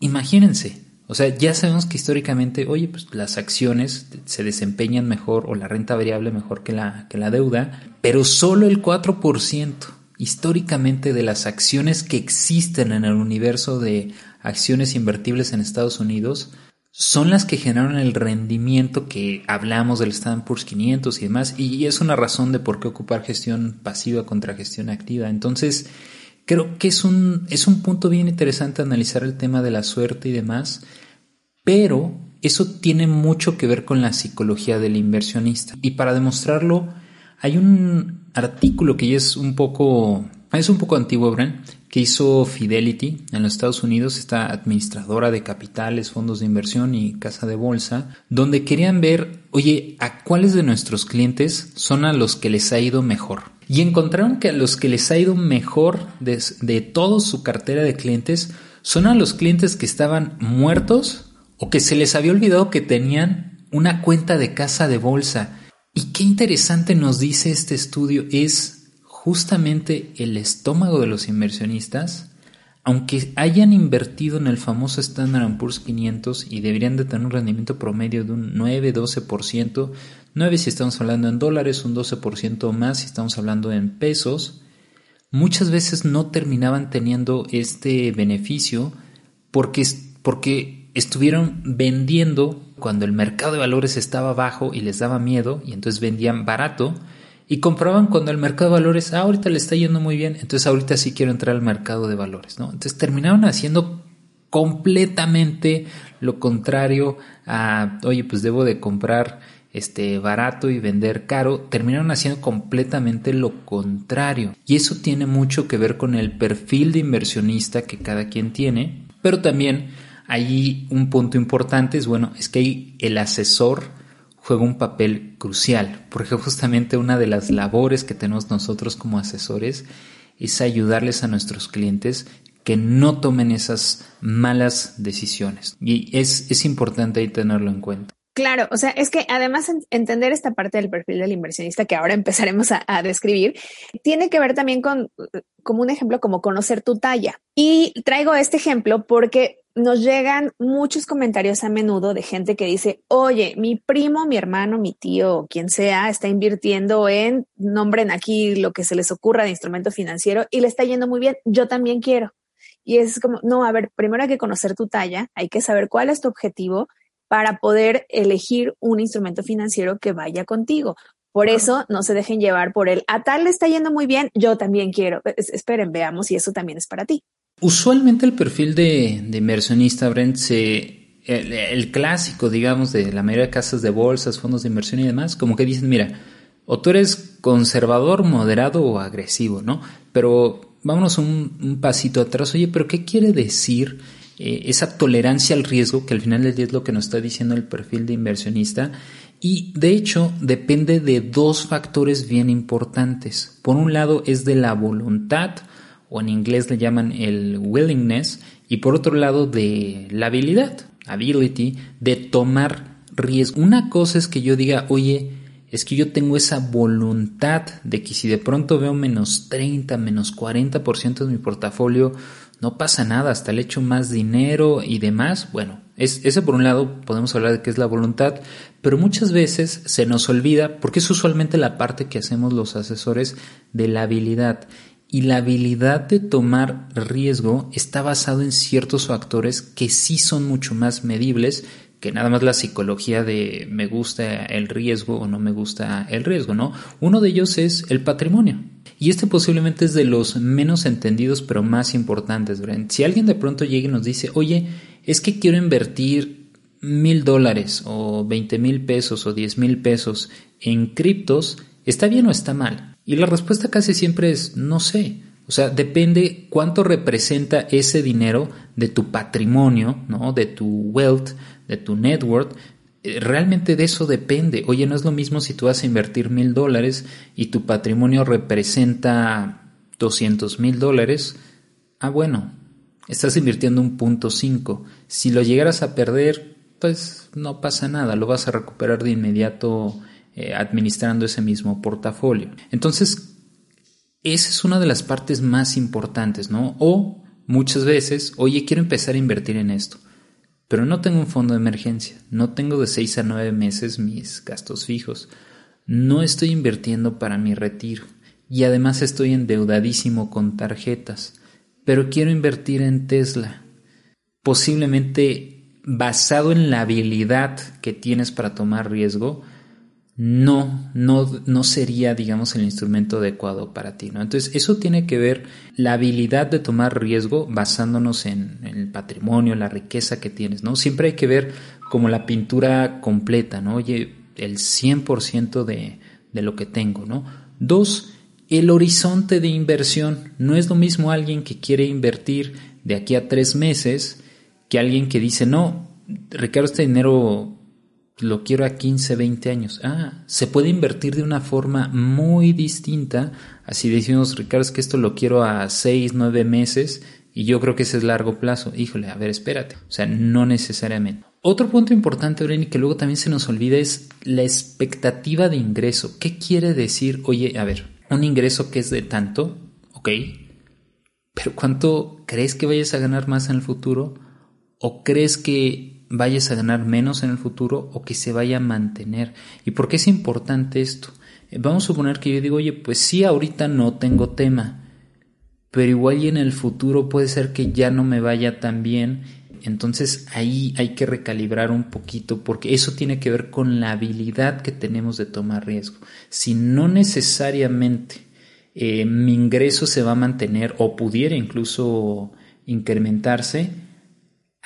Imagínense, 0.00 0.82
o 1.08 1.14
sea, 1.14 1.28
ya 1.28 1.54
sabemos 1.54 1.86
que 1.86 1.96
históricamente, 1.96 2.66
oye, 2.66 2.88
pues 2.88 3.14
las 3.14 3.38
acciones 3.38 4.08
se 4.24 4.42
desempeñan 4.42 5.06
mejor 5.06 5.44
o 5.46 5.54
la 5.54 5.68
renta 5.68 5.94
variable 5.94 6.32
mejor 6.32 6.62
que 6.62 6.72
la, 6.72 7.06
que 7.08 7.18
la 7.18 7.30
deuda, 7.30 7.80
pero 8.00 8.24
solo 8.24 8.66
el 8.66 8.82
4% 8.82 9.74
históricamente 10.18 11.12
de 11.12 11.22
las 11.22 11.46
acciones 11.46 12.02
que 12.02 12.16
existen 12.16 12.92
en 12.92 13.04
el 13.04 13.14
universo 13.14 13.78
de 13.78 14.12
acciones 14.42 14.94
invertibles 14.94 15.52
en 15.52 15.60
Estados 15.60 16.00
Unidos 16.00 16.52
son 16.98 17.28
las 17.28 17.44
que 17.44 17.58
generaron 17.58 17.98
el 17.98 18.14
rendimiento 18.14 19.06
que 19.06 19.44
hablamos 19.48 19.98
del 19.98 20.12
Standard 20.12 20.46
Poor's 20.46 20.64
500 20.64 21.18
y 21.18 21.20
demás, 21.20 21.54
y 21.58 21.84
es 21.84 22.00
una 22.00 22.16
razón 22.16 22.52
de 22.52 22.58
por 22.58 22.80
qué 22.80 22.88
ocupar 22.88 23.22
gestión 23.22 23.78
pasiva 23.82 24.24
contra 24.24 24.54
gestión 24.54 24.88
activa. 24.88 25.28
Entonces, 25.28 25.90
Creo 26.46 26.78
que 26.78 26.88
es 26.88 27.04
un, 27.04 27.46
es 27.50 27.66
un 27.66 27.82
punto 27.82 28.08
bien 28.08 28.28
interesante 28.28 28.80
analizar 28.80 29.22
el 29.24 29.36
tema 29.36 29.62
de 29.62 29.72
la 29.72 29.82
suerte 29.82 30.28
y 30.28 30.32
demás, 30.32 30.82
pero 31.64 32.14
eso 32.40 32.66
tiene 32.80 33.08
mucho 33.08 33.58
que 33.58 33.66
ver 33.66 33.84
con 33.84 34.00
la 34.00 34.12
psicología 34.12 34.78
del 34.78 34.96
inversionista. 34.96 35.74
Y 35.82 35.92
para 35.92 36.14
demostrarlo, 36.14 36.88
hay 37.40 37.56
un 37.56 38.26
artículo 38.32 38.96
que 38.96 39.08
ya 39.08 39.16
es 39.16 39.36
un 39.36 39.56
poco, 39.56 40.24
es 40.52 40.68
un 40.68 40.78
poco 40.78 40.96
antiguo, 40.96 41.32
Bren, 41.32 41.62
que 41.90 42.00
hizo 42.00 42.44
Fidelity 42.44 43.24
en 43.32 43.42
los 43.42 43.52
Estados 43.52 43.82
Unidos, 43.82 44.18
esta 44.18 44.46
administradora 44.46 45.30
de 45.30 45.42
capitales, 45.42 46.10
fondos 46.10 46.40
de 46.40 46.46
inversión 46.46 46.94
y 46.94 47.18
casa 47.18 47.46
de 47.46 47.54
bolsa, 47.54 48.14
donde 48.28 48.64
querían 48.64 49.00
ver, 49.00 49.44
oye, 49.50 49.96
a 50.00 50.22
cuáles 50.24 50.54
de 50.54 50.62
nuestros 50.62 51.04
clientes 51.04 51.72
son 51.74 52.04
a 52.04 52.12
los 52.12 52.36
que 52.36 52.50
les 52.50 52.72
ha 52.72 52.78
ido 52.80 53.02
mejor. 53.02 53.44
Y 53.68 53.80
encontraron 53.80 54.38
que 54.38 54.50
a 54.50 54.52
los 54.52 54.76
que 54.76 54.88
les 54.88 55.10
ha 55.10 55.18
ido 55.18 55.34
mejor 55.34 56.06
de, 56.20 56.42
de 56.60 56.80
toda 56.80 57.20
su 57.20 57.42
cartera 57.42 57.82
de 57.82 57.96
clientes 57.96 58.50
son 58.82 59.06
a 59.06 59.14
los 59.14 59.34
clientes 59.34 59.76
que 59.76 59.86
estaban 59.86 60.36
muertos 60.40 61.32
o 61.58 61.70
que 61.70 61.80
se 61.80 61.96
les 61.96 62.14
había 62.14 62.32
olvidado 62.32 62.70
que 62.70 62.80
tenían 62.80 63.66
una 63.72 64.02
cuenta 64.02 64.38
de 64.38 64.54
casa 64.54 64.86
de 64.88 64.98
bolsa. 64.98 65.58
Y 65.94 66.12
qué 66.12 66.22
interesante 66.22 66.94
nos 66.94 67.18
dice 67.18 67.50
este 67.50 67.74
estudio 67.74 68.26
es 68.30 68.75
justamente 69.26 70.12
el 70.18 70.36
estómago 70.36 71.00
de 71.00 71.08
los 71.08 71.26
inversionistas, 71.26 72.30
aunque 72.84 73.32
hayan 73.34 73.72
invertido 73.72 74.38
en 74.38 74.46
el 74.46 74.56
famoso 74.56 75.00
Standard 75.00 75.58
Poor's 75.58 75.80
500 75.80 76.46
y 76.48 76.60
deberían 76.60 76.96
de 76.96 77.06
tener 77.06 77.26
un 77.26 77.32
rendimiento 77.32 77.76
promedio 77.76 78.22
de 78.22 78.30
un 78.30 78.54
9-12%, 78.54 79.90
9 80.32 80.58
si 80.58 80.68
estamos 80.68 81.00
hablando 81.00 81.28
en 81.28 81.40
dólares, 81.40 81.84
un 81.84 81.96
12% 81.96 82.70
más 82.70 83.00
si 83.00 83.06
estamos 83.06 83.36
hablando 83.36 83.72
en 83.72 83.98
pesos, 83.98 84.62
muchas 85.32 85.72
veces 85.72 86.04
no 86.04 86.26
terminaban 86.26 86.88
teniendo 86.88 87.48
este 87.50 88.12
beneficio 88.12 88.92
porque, 89.50 89.82
porque 90.22 90.92
estuvieron 90.94 91.62
vendiendo 91.64 92.62
cuando 92.78 93.04
el 93.04 93.10
mercado 93.10 93.54
de 93.54 93.58
valores 93.58 93.96
estaba 93.96 94.34
bajo 94.34 94.72
y 94.72 94.82
les 94.82 95.00
daba 95.00 95.18
miedo 95.18 95.62
y 95.66 95.72
entonces 95.72 96.00
vendían 96.00 96.46
barato 96.46 96.94
y 97.48 97.60
compraban 97.60 98.06
cuando 98.06 98.30
el 98.30 98.38
mercado 98.38 98.70
de 98.70 98.80
valores, 98.80 99.12
ah, 99.12 99.20
ahorita 99.20 99.50
le 99.50 99.58
está 99.58 99.76
yendo 99.76 100.00
muy 100.00 100.16
bien, 100.16 100.34
entonces 100.34 100.66
ahorita 100.66 100.96
sí 100.96 101.12
quiero 101.12 101.32
entrar 101.32 101.54
al 101.54 101.62
mercado 101.62 102.08
de 102.08 102.16
valores, 102.16 102.58
¿no? 102.58 102.66
Entonces 102.66 102.98
terminaron 102.98 103.44
haciendo 103.44 104.02
completamente 104.50 105.86
lo 106.20 106.40
contrario 106.40 107.18
a, 107.46 108.00
oye, 108.04 108.24
pues 108.24 108.42
debo 108.42 108.64
de 108.64 108.80
comprar 108.80 109.40
este, 109.72 110.18
barato 110.18 110.70
y 110.70 110.80
vender 110.80 111.26
caro, 111.26 111.60
terminaron 111.60 112.10
haciendo 112.10 112.40
completamente 112.40 113.32
lo 113.32 113.64
contrario. 113.64 114.54
Y 114.64 114.76
eso 114.76 114.96
tiene 115.02 115.26
mucho 115.26 115.68
que 115.68 115.76
ver 115.76 115.98
con 115.98 116.14
el 116.14 116.32
perfil 116.32 116.92
de 116.92 117.00
inversionista 117.00 117.82
que 117.82 117.98
cada 117.98 118.28
quien 118.28 118.52
tiene, 118.52 119.06
pero 119.22 119.40
también 119.40 119.90
hay 120.26 120.86
un 120.90 121.10
punto 121.10 121.36
importante, 121.36 121.98
es 121.98 122.06
bueno, 122.06 122.32
es 122.38 122.48
que 122.48 122.94
el 122.98 123.18
asesor 123.18 123.84
juega 124.46 124.62
un 124.62 124.78
papel 124.78 125.34
crucial, 125.38 126.06
porque 126.08 126.36
justamente 126.36 126.96
una 126.96 127.18
de 127.18 127.26
las 127.26 127.50
labores 127.50 128.04
que 128.04 128.14
tenemos 128.14 128.48
nosotros 128.48 128.94
como 128.94 129.18
asesores 129.18 129.86
es 130.38 130.60
ayudarles 130.60 131.24
a 131.24 131.26
nuestros 131.26 131.66
clientes 131.66 132.28
que 132.62 132.76
no 132.76 133.20
tomen 133.20 133.50
esas 133.50 134.06
malas 134.20 135.02
decisiones. 135.02 135.76
Y 135.80 136.16
es, 136.16 136.48
es 136.48 136.64
importante 136.64 137.26
tenerlo 137.26 137.72
en 137.72 137.80
cuenta. 137.80 138.14
Claro, 138.36 138.68
o 138.70 138.76
sea, 138.76 138.90
es 138.90 139.10
que 139.10 139.26
además 139.28 139.68
entender 139.90 140.30
esta 140.30 140.52
parte 140.52 140.78
del 140.78 140.90
perfil 140.90 141.18
del 141.18 141.32
inversionista 141.32 141.84
que 141.84 141.96
ahora 141.96 142.14
empezaremos 142.14 142.68
a, 142.70 143.02
describir, 143.02 143.58
tiene 144.04 144.30
que 144.30 144.38
ver 144.38 144.54
también 144.54 144.80
con, 144.80 145.08
como 145.64 145.82
un 145.82 145.90
ejemplo, 145.90 146.20
como 146.20 146.40
conocer 146.40 146.82
tu 146.82 146.98
talla. 146.98 147.40
Y 147.56 147.94
traigo 148.04 148.32
este 148.34 148.58
ejemplo 148.58 149.06
porque 149.08 149.56
nos 149.76 150.00
llegan 150.00 150.52
muchos 150.58 151.04
comentarios 151.04 151.62
a 151.62 151.68
menudo 151.68 152.14
de 152.14 152.22
gente 152.22 152.56
que 152.56 152.64
dice, 152.64 153.02
oye, 153.08 153.54
mi 153.58 153.76
primo, 153.76 154.24
mi 154.24 154.38
hermano, 154.38 154.78
mi 154.78 154.94
tío, 154.94 155.46
quien 155.50 155.68
sea, 155.68 156.08
está 156.08 156.28
invirtiendo 156.28 157.10
en, 157.10 157.46
nombren 157.56 158.10
aquí 158.10 158.56
lo 158.56 158.72
que 158.72 158.84
se 158.84 158.94
les 158.94 159.12
ocurra 159.12 159.44
de 159.44 159.50
instrumento 159.50 159.90
financiero 159.90 160.46
y 160.50 160.60
le 160.60 160.68
está 160.68 160.82
yendo 160.84 161.06
muy 161.06 161.20
bien, 161.20 161.36
yo 161.44 161.68
también 161.68 162.00
quiero. 162.00 162.32
Y 162.84 162.98
es 162.98 163.20
como, 163.20 163.38
no, 163.42 163.66
a 163.66 163.72
ver, 163.72 163.90
primero 163.94 164.22
hay 164.22 164.30
que 164.30 164.38
conocer 164.38 164.74
tu 164.74 164.88
talla, 164.88 165.28
hay 165.34 165.50
que 165.50 165.60
saber 165.60 165.90
cuál 165.90 166.08
es 166.08 166.22
tu 166.22 166.28
objetivo 166.28 166.88
para 167.28 167.58
poder 167.58 168.06
elegir 168.08 168.74
un 168.80 168.98
instrumento 168.98 169.42
financiero 169.42 169.98
que 169.98 170.12
vaya 170.12 170.46
contigo. 170.46 170.96
Por 171.32 171.50
eso 171.50 171.84
no 171.90 172.02
se 172.02 172.14
dejen 172.14 172.40
llevar 172.40 172.72
por 172.72 172.88
el 172.88 173.04
a 173.08 173.22
tal 173.22 173.44
le 173.44 173.50
está 173.50 173.66
yendo 173.68 173.90
muy 173.90 174.06
bien, 174.06 174.30
yo 174.32 174.56
también 174.56 174.90
quiero. 174.90 175.20
esperen, 175.36 175.92
veamos 175.92 176.28
si 176.28 176.36
eso 176.36 176.52
también 176.52 176.78
es 176.78 176.86
para 176.86 177.04
ti. 177.04 177.22
Usualmente 177.60 178.26
el 178.26 178.34
perfil 178.34 178.74
de, 178.74 179.24
inversionista, 179.32 180.10
Brent, 180.10 180.36
se, 180.36 181.20
el, 181.24 181.90
clásico, 181.90 182.50
digamos, 182.50 182.92
de 182.92 183.10
la 183.12 183.22
mayoría 183.22 183.46
de 183.46 183.50
casas 183.50 183.80
de 183.80 183.88
bolsas, 183.88 184.38
fondos 184.38 184.62
de 184.62 184.68
inversión 184.68 185.00
y 185.00 185.06
demás, 185.06 185.36
como 185.36 185.56
que 185.56 185.64
dicen, 185.64 185.88
mira, 185.88 186.20
o 186.66 186.80
tú 186.80 186.90
eres 186.90 187.38
conservador, 187.40 188.24
moderado 188.24 188.82
o 188.82 188.98
agresivo, 188.98 189.62
¿no? 189.62 189.80
Pero 190.12 190.76
vámonos 190.82 191.16
un, 191.16 191.78
pasito 191.80 192.20
atrás. 192.20 192.54
Oye, 192.54 192.68
pero 192.68 192.86
¿qué 192.86 193.06
quiere 193.06 193.32
decir 193.32 194.00
eh, 194.38 194.64
esa 194.66 194.98
tolerancia 194.98 195.56
al 195.56 195.64
riesgo, 195.64 196.04
que 196.04 196.12
al 196.12 196.20
final 196.20 196.42
del 196.42 196.54
día 196.54 196.66
es 196.66 196.72
lo 196.74 196.84
que 196.84 196.92
nos 196.92 197.06
está 197.06 197.22
diciendo 197.22 197.54
el 197.54 197.64
perfil 197.64 198.04
de 198.04 198.12
inversionista, 198.12 198.92
y 199.40 199.72
de 199.74 199.90
hecho 199.90 200.30
depende 200.42 201.00
de 201.00 201.22
dos 201.22 201.66
factores 201.66 202.28
bien 202.28 202.50
importantes. 202.50 203.58
Por 203.62 203.76
un 203.76 203.94
lado 203.94 204.22
es 204.26 204.44
de 204.44 204.56
la 204.56 204.74
voluntad, 204.74 205.52
o 206.08 206.20
en 206.20 206.28
inglés 206.28 206.70
le 206.70 206.78
llaman 206.78 207.12
el 207.12 207.58
willingness, 207.60 208.40
y 208.68 208.78
por 208.78 208.94
otro 208.94 209.14
lado 209.14 209.46
de 209.46 210.08
la 210.10 210.26
habilidad, 210.26 210.86
ability, 211.06 211.76
de 212.00 212.16
tomar 212.16 212.96
riesgo. 213.14 213.62
Una 213.62 213.90
cosa 213.90 214.18
es 214.18 214.28
que 214.28 214.42
yo 214.42 214.56
diga, 214.56 214.86
oye, 214.88 215.32
es 215.70 215.84
que 215.84 215.96
yo 215.96 216.12
tengo 216.12 216.36
esa 216.36 216.58
voluntad 216.58 217.62
de 217.84 218.02
que 218.02 218.14
si 218.14 218.28
de 218.28 218.38
pronto 218.38 218.78
veo 218.78 218.94
menos 218.94 219.48
30, 219.48 219.96
menos 219.98 220.34
40% 220.36 221.14
de 221.18 221.26
mi 221.26 221.38
portafolio, 221.38 222.12
no 222.60 222.78
pasa 222.78 223.04
nada, 223.04 223.30
hasta 223.30 223.50
el 223.50 223.58
hecho 223.58 223.82
más 223.82 224.10
dinero 224.10 224.82
y 224.82 224.98
demás, 224.98 225.48
bueno, 225.52 225.80
es, 225.96 226.24
ese 226.24 226.42
por 226.42 226.54
un 226.54 226.64
lado 226.64 227.00
podemos 227.02 227.34
hablar 227.34 227.52
de 227.52 227.62
que 227.62 227.70
es 227.70 227.78
la 227.78 227.86
voluntad, 227.86 228.40
pero 228.80 228.96
muchas 228.96 229.32
veces 229.32 229.82
se 229.86 230.06
nos 230.06 230.28
olvida, 230.28 230.78
porque 230.78 231.00
es 231.00 231.10
usualmente 231.10 231.58
la 231.58 231.76
parte 231.76 232.06
que 232.06 232.18
hacemos 232.18 232.52
los 232.52 232.76
asesores 232.76 233.36
de 233.72 233.88
la 233.88 234.02
habilidad. 234.02 234.68
Y 235.08 235.22
la 235.22 235.36
habilidad 235.36 236.00
de 236.00 236.18
tomar 236.18 236.88
riesgo 236.94 237.70
está 237.72 238.02
basado 238.02 238.42
en 238.42 238.52
ciertos 238.52 239.06
factores 239.06 239.62
que 239.62 239.88
sí 239.88 240.18
son 240.18 240.46
mucho 240.46 240.74
más 240.74 241.04
medibles 241.04 241.64
que 242.00 242.12
nada 242.12 242.28
más 242.28 242.42
la 242.42 242.52
psicología 242.52 243.24
de 243.24 243.66
me 243.70 243.86
gusta 243.86 244.44
el 244.44 244.68
riesgo 244.68 245.18
o 245.18 245.26
no 245.26 245.38
me 245.38 245.50
gusta 245.50 246.06
el 246.10 246.24
riesgo, 246.24 246.54
¿no? 246.54 246.72
Uno 247.00 247.20
de 247.20 247.30
ellos 247.30 247.58
es 247.58 247.84
el 247.88 248.02
patrimonio. 248.02 248.62
Y 248.98 249.10
este 249.10 249.26
posiblemente 249.26 249.84
es 249.84 249.94
de 249.94 250.04
los 250.04 250.36
menos 250.36 250.86
entendidos 250.86 251.42
pero 251.42 251.62
más 251.62 251.94
importantes. 251.94 252.62
Si 252.88 253.04
alguien 253.04 253.26
de 253.26 253.34
pronto 253.34 253.64
llega 253.64 253.88
y 253.88 253.92
nos 253.92 254.04
dice, 254.04 254.30
oye, 254.34 254.68
es 255.04 255.20
que 255.20 255.38
quiero 255.38 255.56
invertir 255.58 256.50
mil 256.80 257.24
dólares 257.24 257.82
o 257.86 258.24
veinte 258.26 258.58
mil 258.58 258.84
pesos 258.84 259.26
o 259.26 259.32
diez 259.32 259.58
mil 259.58 259.80
pesos 259.82 260.30
en 260.60 260.94
criptos, 260.94 261.58
¿está 261.84 262.08
bien 262.08 262.26
o 262.26 262.30
está 262.30 262.54
mal? 262.54 262.95
Y 263.06 263.16
la 263.16 263.26
respuesta 263.26 263.70
casi 263.70 263.94
siempre 263.94 264.30
es 264.30 264.56
no 264.56 264.80
sé. 264.80 265.22
O 265.48 265.52
sea, 265.52 265.70
depende 265.70 266.48
cuánto 266.50 266.82
representa 266.82 267.60
ese 267.70 268.02
dinero 268.02 268.50
de 268.74 268.88
tu 268.88 269.12
patrimonio, 269.12 270.04
¿no? 270.08 270.32
De 270.32 270.44
tu 270.44 270.66
wealth, 270.66 271.30
de 271.68 271.76
tu 271.76 271.94
network, 271.94 272.56
eh, 273.04 273.20
realmente 273.20 273.76
de 273.76 273.84
eso 273.84 274.06
depende. 274.06 274.64
Oye, 274.66 274.86
no 274.86 274.96
es 274.96 275.04
lo 275.04 275.12
mismo 275.12 275.40
si 275.40 275.54
tú 275.54 275.66
vas 275.66 275.84
a 275.84 275.86
invertir 275.86 276.28
mil 276.30 276.52
dólares 276.52 277.04
y 277.36 277.46
tu 277.46 277.64
patrimonio 277.64 278.24
representa 278.24 279.70
200 280.00 280.58
mil 280.58 280.80
dólares. 280.80 281.36
Ah, 282.00 282.10
bueno, 282.10 282.52
estás 283.06 283.36
invirtiendo 283.36 283.80
un 283.80 283.96
punto 283.96 284.30
cinco. 284.30 284.84
Si 285.06 285.30
lo 285.30 285.42
llegaras 285.42 285.82
a 285.82 285.94
perder, 285.94 286.56
pues 286.80 287.30
no 287.36 287.60
pasa 287.60 287.86
nada, 287.86 288.16
lo 288.16 288.26
vas 288.26 288.48
a 288.48 288.50
recuperar 288.50 289.04
de 289.04 289.12
inmediato 289.12 290.00
eh, 290.36 290.54
administrando 290.54 291.24
ese 291.24 291.40
mismo 291.40 291.80
portafolio. 291.80 292.50
Entonces, 292.70 293.38
esa 294.22 294.50
es 294.50 294.64
una 294.64 294.78
de 294.78 294.86
las 294.86 295.02
partes 295.02 295.40
más 295.40 295.78
importantes, 295.78 296.50
¿no? 296.50 296.76
O 296.78 297.24
muchas 297.46 297.86
veces, 297.86 298.34
oye, 298.36 298.66
quiero 298.66 298.82
empezar 298.82 299.14
a 299.14 299.18
invertir 299.18 299.56
en 299.56 299.70
esto. 299.70 299.96
Pero 300.68 300.84
no 300.84 301.00
tengo 301.00 301.20
un 301.20 301.26
fondo 301.26 301.54
de 301.54 301.60
emergencia, 301.60 302.18
no 302.30 302.50
tengo 302.50 302.78
de 302.78 302.86
6 302.86 303.16
a 303.16 303.22
9 303.22 303.52
meses 303.52 303.98
mis 303.98 304.44
gastos 304.44 304.84
fijos, 304.84 305.30
no 305.86 306.22
estoy 306.22 306.50
invirtiendo 306.50 307.18
para 307.18 307.38
mi 307.38 307.54
retiro 307.54 308.04
y 308.46 308.64
además 308.64 309.00
estoy 309.00 309.32
endeudadísimo 309.32 310.28
con 310.28 310.58
tarjetas, 310.58 311.40
pero 311.86 312.10
quiero 312.10 312.30
invertir 312.30 312.82
en 312.82 313.06
Tesla, 313.06 313.62
posiblemente 314.42 315.80
basado 315.82 316.52
en 316.52 316.68
la 316.68 316.82
habilidad 316.82 317.58
que 317.80 317.94
tienes 317.94 318.32
para 318.32 318.54
tomar 318.54 318.90
riesgo, 318.90 319.44
no, 320.18 320.90
no, 320.94 321.42
no 321.44 321.62
sería, 321.62 322.14
digamos, 322.14 322.54
el 322.56 322.62
instrumento 322.62 323.18
adecuado 323.18 323.74
para 323.74 323.98
ti, 323.98 324.10
¿no? 324.10 324.22
Entonces, 324.22 324.54
eso 324.54 324.78
tiene 324.78 325.06
que 325.06 325.18
ver 325.18 325.44
la 325.76 325.92
habilidad 325.92 326.46
de 326.46 326.58
tomar 326.58 326.98
riesgo 327.00 327.46
basándonos 327.50 328.24
en, 328.24 328.60
el 328.62 328.90
patrimonio, 328.90 329.54
la 329.54 329.68
riqueza 329.68 330.18
que 330.18 330.30
tienes, 330.30 330.62
¿no? 330.62 330.74
Siempre 330.74 331.08
hay 331.08 331.14
que 331.14 331.26
ver 331.26 331.52
como 331.90 332.08
la 332.08 332.24
pintura 332.24 333.02
completa, 333.02 333.60
¿no? 333.60 333.74
Oye, 333.74 334.14
el 334.36 334.56
100% 334.56 335.64
de, 335.64 335.98
de 336.32 336.42
lo 336.42 336.56
que 336.56 336.64
tengo, 336.64 337.04
¿no? 337.04 337.24
Dos, 337.58 338.14
el 338.48 338.70
horizonte 338.70 339.40
de 339.40 339.48
inversión. 339.48 340.32
No 340.38 340.56
es 340.56 340.70
lo 340.70 340.76
mismo 340.76 341.10
alguien 341.10 341.42
que 341.42 341.58
quiere 341.58 341.84
invertir 341.84 342.54
de 342.84 342.94
aquí 342.94 343.16
a 343.16 343.28
tres 343.28 343.54
meses 343.54 344.22
que 344.70 344.78
alguien 344.78 345.08
que 345.08 345.20
dice, 345.20 345.44
no, 345.44 345.88
Ricardo, 346.30 346.66
este 346.66 346.82
dinero 346.82 347.55
lo 348.18 348.44
quiero 348.44 348.64
a 348.64 348.70
15, 348.70 349.16
20 349.16 349.50
años. 349.50 349.80
Ah, 349.84 350.24
se 350.26 350.46
puede 350.46 350.68
invertir 350.68 351.14
de 351.14 351.22
una 351.22 351.40
forma 351.40 351.88
muy 351.88 352.52
distinta. 352.52 353.32
Así 353.64 353.90
decimos, 353.90 354.36
Ricardo, 354.36 354.62
es 354.62 354.70
que 354.70 354.80
esto 354.80 354.96
lo 354.96 355.14
quiero 355.14 355.42
a 355.42 355.68
6, 355.68 356.14
9 356.14 356.44
meses 356.44 357.02
y 357.34 357.44
yo 357.44 357.60
creo 357.60 357.76
que 357.76 357.82
ese 357.82 357.98
es 357.98 358.02
largo 358.02 358.38
plazo. 358.38 358.72
Híjole, 358.74 359.08
a 359.08 359.14
ver, 359.14 359.28
espérate. 359.28 359.76
O 359.88 359.92
sea, 359.92 360.06
no 360.06 360.46
necesariamente. 360.46 361.26
Otro 361.42 361.68
punto 361.68 361.92
importante, 361.92 362.42
Breni, 362.44 362.66
que 362.66 362.78
luego 362.78 362.96
también 362.96 363.18
se 363.18 363.30
nos 363.30 363.48
olvida 363.48 363.76
es 363.76 364.08
la 364.24 364.42
expectativa 364.42 365.48
de 365.48 365.56
ingreso. 365.56 366.18
¿Qué 366.18 366.38
quiere 366.38 366.72
decir? 366.74 367.20
Oye, 367.24 367.58
a 367.58 367.64
ver, 367.64 367.84
un 368.10 368.24
ingreso 368.24 368.70
que 368.70 368.78
es 368.78 368.90
de 368.90 369.02
tanto, 369.02 369.58
ok, 369.92 370.08
pero 371.34 371.54
¿cuánto 371.54 372.24
crees 372.26 372.54
que 372.54 372.66
vayas 372.66 372.94
a 372.94 372.98
ganar 372.98 373.28
más 373.28 373.50
en 373.50 373.56
el 373.56 373.62
futuro? 373.62 374.14
¿O 374.80 375.04
crees 375.04 375.36
que 375.36 375.95
vayas 376.08 376.50
a 376.50 376.54
ganar 376.54 376.84
menos 376.84 377.22
en 377.22 377.30
el 377.30 377.38
futuro 377.38 377.90
o 377.92 378.02
que 378.02 378.14
se 378.14 378.32
vaya 378.32 378.58
a 378.58 378.60
mantener. 378.60 379.34
¿Y 379.64 379.72
por 379.72 379.88
qué 379.88 379.96
es 379.96 380.06
importante 380.06 380.80
esto? 380.80 381.08
Eh, 381.50 381.58
vamos 381.58 381.84
a 381.84 381.86
suponer 381.88 382.20
que 382.20 382.34
yo 382.34 382.40
digo, 382.40 382.56
oye, 382.56 382.72
pues 382.72 382.98
sí, 382.98 383.24
ahorita 383.24 383.68
no 383.68 383.94
tengo 383.94 384.30
tema, 384.30 384.84
pero 385.70 385.90
igual 385.90 386.18
y 386.18 386.28
en 386.28 386.36
el 386.36 386.52
futuro 386.52 387.08
puede 387.08 387.28
ser 387.28 387.52
que 387.52 387.72
ya 387.72 387.90
no 387.90 388.04
me 388.04 388.20
vaya 388.20 388.60
tan 388.60 388.82
bien. 388.82 389.22
Entonces 389.62 390.26
ahí 390.32 390.74
hay 390.76 390.90
que 390.90 391.06
recalibrar 391.06 391.72
un 391.72 391.84
poquito 391.84 392.44
porque 392.44 392.72
eso 392.72 392.92
tiene 392.92 393.18
que 393.18 393.30
ver 393.30 393.50
con 393.50 393.80
la 393.80 393.90
habilidad 393.90 394.60
que 394.60 394.70
tenemos 394.70 395.16
de 395.16 395.26
tomar 395.26 395.66
riesgo. 395.66 395.98
Si 396.28 396.54
no 396.54 396.86
necesariamente 396.86 398.26
eh, 398.76 399.06
mi 399.06 399.34
ingreso 399.34 399.86
se 399.86 400.02
va 400.02 400.12
a 400.12 400.16
mantener 400.16 400.74
o 400.78 400.94
pudiera 400.94 401.34
incluso 401.34 402.32
incrementarse, 402.66 403.70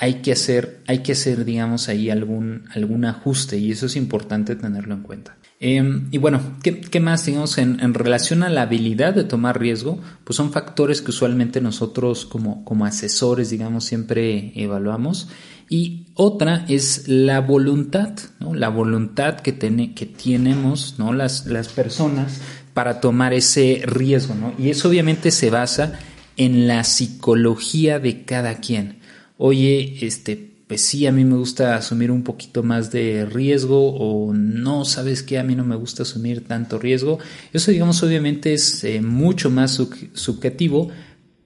hay 0.00 0.14
que 0.14 0.32
hacer, 0.32 0.80
hay 0.86 1.00
que 1.00 1.12
hacer, 1.12 1.44
digamos, 1.44 1.90
ahí 1.90 2.08
algún, 2.08 2.64
algún 2.74 3.04
ajuste 3.04 3.58
y 3.58 3.70
eso 3.70 3.84
es 3.84 3.96
importante 3.96 4.56
tenerlo 4.56 4.94
en 4.94 5.02
cuenta. 5.02 5.36
Em, 5.60 6.08
y 6.10 6.16
bueno, 6.16 6.40
¿qué, 6.62 7.00
más, 7.00 7.26
digamos, 7.26 7.58
en, 7.58 7.92
relación 7.92 8.42
a 8.42 8.48
la 8.48 8.62
habilidad 8.62 9.14
de 9.14 9.24
tomar 9.24 9.60
riesgo? 9.60 10.00
Pues 10.24 10.38
son 10.38 10.52
factores 10.52 11.02
que 11.02 11.10
usualmente 11.10 11.60
nosotros 11.60 12.24
como, 12.24 12.64
como 12.64 12.86
asesores, 12.86 13.50
digamos, 13.50 13.84
siempre 13.84 14.52
evaluamos. 14.54 15.28
Y 15.68 16.06
otra 16.14 16.64
es 16.66 17.06
la 17.06 17.40
voluntad. 17.40 18.18
La 18.54 18.70
voluntad 18.70 19.40
que, 19.40 19.58
que 19.58 20.06
tenemos, 20.06 20.94
¿no? 20.98 21.12
Las, 21.12 21.44
las 21.44 21.68
personas 21.68 22.40
para 22.72 23.02
tomar 23.02 23.34
ese 23.34 23.82
riesgo, 23.84 24.34
¿no? 24.34 24.54
Y 24.58 24.70
eso 24.70 24.88
obviamente 24.88 25.30
se 25.30 25.50
basa 25.50 25.98
en 26.38 26.66
la 26.66 26.84
psicología 26.84 27.98
de 27.98 28.24
cada 28.24 28.60
quien 28.60 28.99
oye, 29.42 29.96
este, 30.02 30.36
pues 30.66 30.82
sí, 30.82 31.06
a 31.06 31.12
mí 31.12 31.24
me 31.24 31.36
gusta 31.36 31.74
asumir 31.74 32.10
un 32.10 32.22
poquito 32.22 32.62
más 32.62 32.92
de 32.92 33.24
riesgo 33.24 33.94
o 33.94 34.34
no, 34.34 34.84
sabes 34.84 35.22
que 35.22 35.38
a 35.38 35.42
mí 35.42 35.54
no 35.54 35.64
me 35.64 35.76
gusta 35.76 36.02
asumir 36.02 36.46
tanto 36.46 36.78
riesgo. 36.78 37.18
Eso, 37.50 37.70
digamos, 37.70 38.02
obviamente 38.02 38.52
es 38.52 38.84
eh, 38.84 39.00
mucho 39.00 39.48
más 39.48 39.72
subjetivo, 40.12 40.90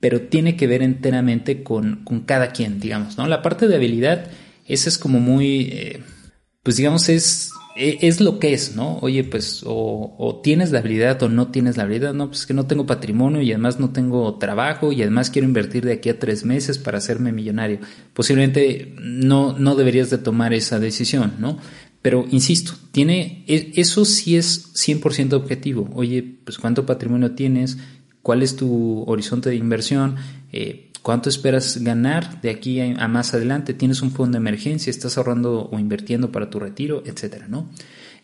pero 0.00 0.22
tiene 0.22 0.56
que 0.56 0.66
ver 0.66 0.82
enteramente 0.82 1.62
con, 1.62 2.04
con, 2.04 2.22
cada 2.22 2.50
quien, 2.50 2.80
digamos, 2.80 3.16
¿no? 3.16 3.28
La 3.28 3.42
parte 3.42 3.68
de 3.68 3.76
habilidad, 3.76 4.28
esa 4.66 4.88
es 4.88 4.98
como 4.98 5.20
muy, 5.20 5.68
eh, 5.70 6.02
pues 6.64 6.76
digamos, 6.76 7.08
es 7.08 7.52
es 7.76 8.20
lo 8.20 8.38
que 8.38 8.52
es, 8.52 8.76
¿no? 8.76 8.98
Oye, 9.00 9.24
pues 9.24 9.62
o, 9.66 10.40
tienes 10.42 10.70
la 10.70 10.78
habilidad 10.78 11.22
o 11.22 11.28
no 11.28 11.48
tienes 11.48 11.76
la 11.76 11.82
habilidad, 11.82 12.14
no, 12.14 12.28
pues 12.28 12.46
que 12.46 12.54
no 12.54 12.66
tengo 12.66 12.86
patrimonio 12.86 13.42
y 13.42 13.50
además 13.50 13.80
no 13.80 13.90
tengo 13.90 14.36
trabajo 14.38 14.92
y 14.92 15.02
además 15.02 15.30
quiero 15.30 15.48
invertir 15.48 15.84
de 15.84 15.94
aquí 15.94 16.08
a 16.08 16.18
tres 16.18 16.44
meses 16.44 16.78
para 16.78 16.98
hacerme 16.98 17.32
millonario. 17.32 17.80
Posiblemente 18.12 18.94
no, 19.00 19.58
no 19.58 19.74
deberías 19.74 20.10
de 20.10 20.18
tomar 20.18 20.54
esa 20.54 20.78
decisión, 20.78 21.34
¿no? 21.38 21.58
Pero 22.00 22.26
insisto, 22.30 22.72
tiene, 22.92 23.44
e, 23.46 23.72
eso 23.76 24.04
sí 24.04 24.36
es 24.36 24.74
100% 24.74 25.32
objetivo. 25.32 25.90
Oye, 25.94 26.22
pues 26.44 26.58
cuánto 26.58 26.86
patrimonio 26.86 27.32
tienes, 27.32 27.78
cuál 28.22 28.42
es 28.42 28.56
tu 28.56 29.04
horizonte 29.06 29.50
de 29.50 29.56
inversión, 29.56 30.16
eh, 30.52 30.90
¿Cuánto 31.04 31.28
esperas 31.28 31.76
ganar 31.82 32.40
de 32.40 32.48
aquí 32.48 32.80
a, 32.80 33.08
más 33.08 33.34
adelante? 33.34 33.74
¿Tienes 33.74 34.00
un 34.00 34.10
fondo 34.10 34.36
de 34.36 34.38
emergencia? 34.38 34.90
¿Estás 34.90 35.18
ahorrando 35.18 35.68
o 35.70 35.78
invirtiendo 35.78 36.32
para 36.32 36.48
tu 36.48 36.58
retiro? 36.58 37.02
Etcétera, 37.04 37.46
¿no? 37.46 37.68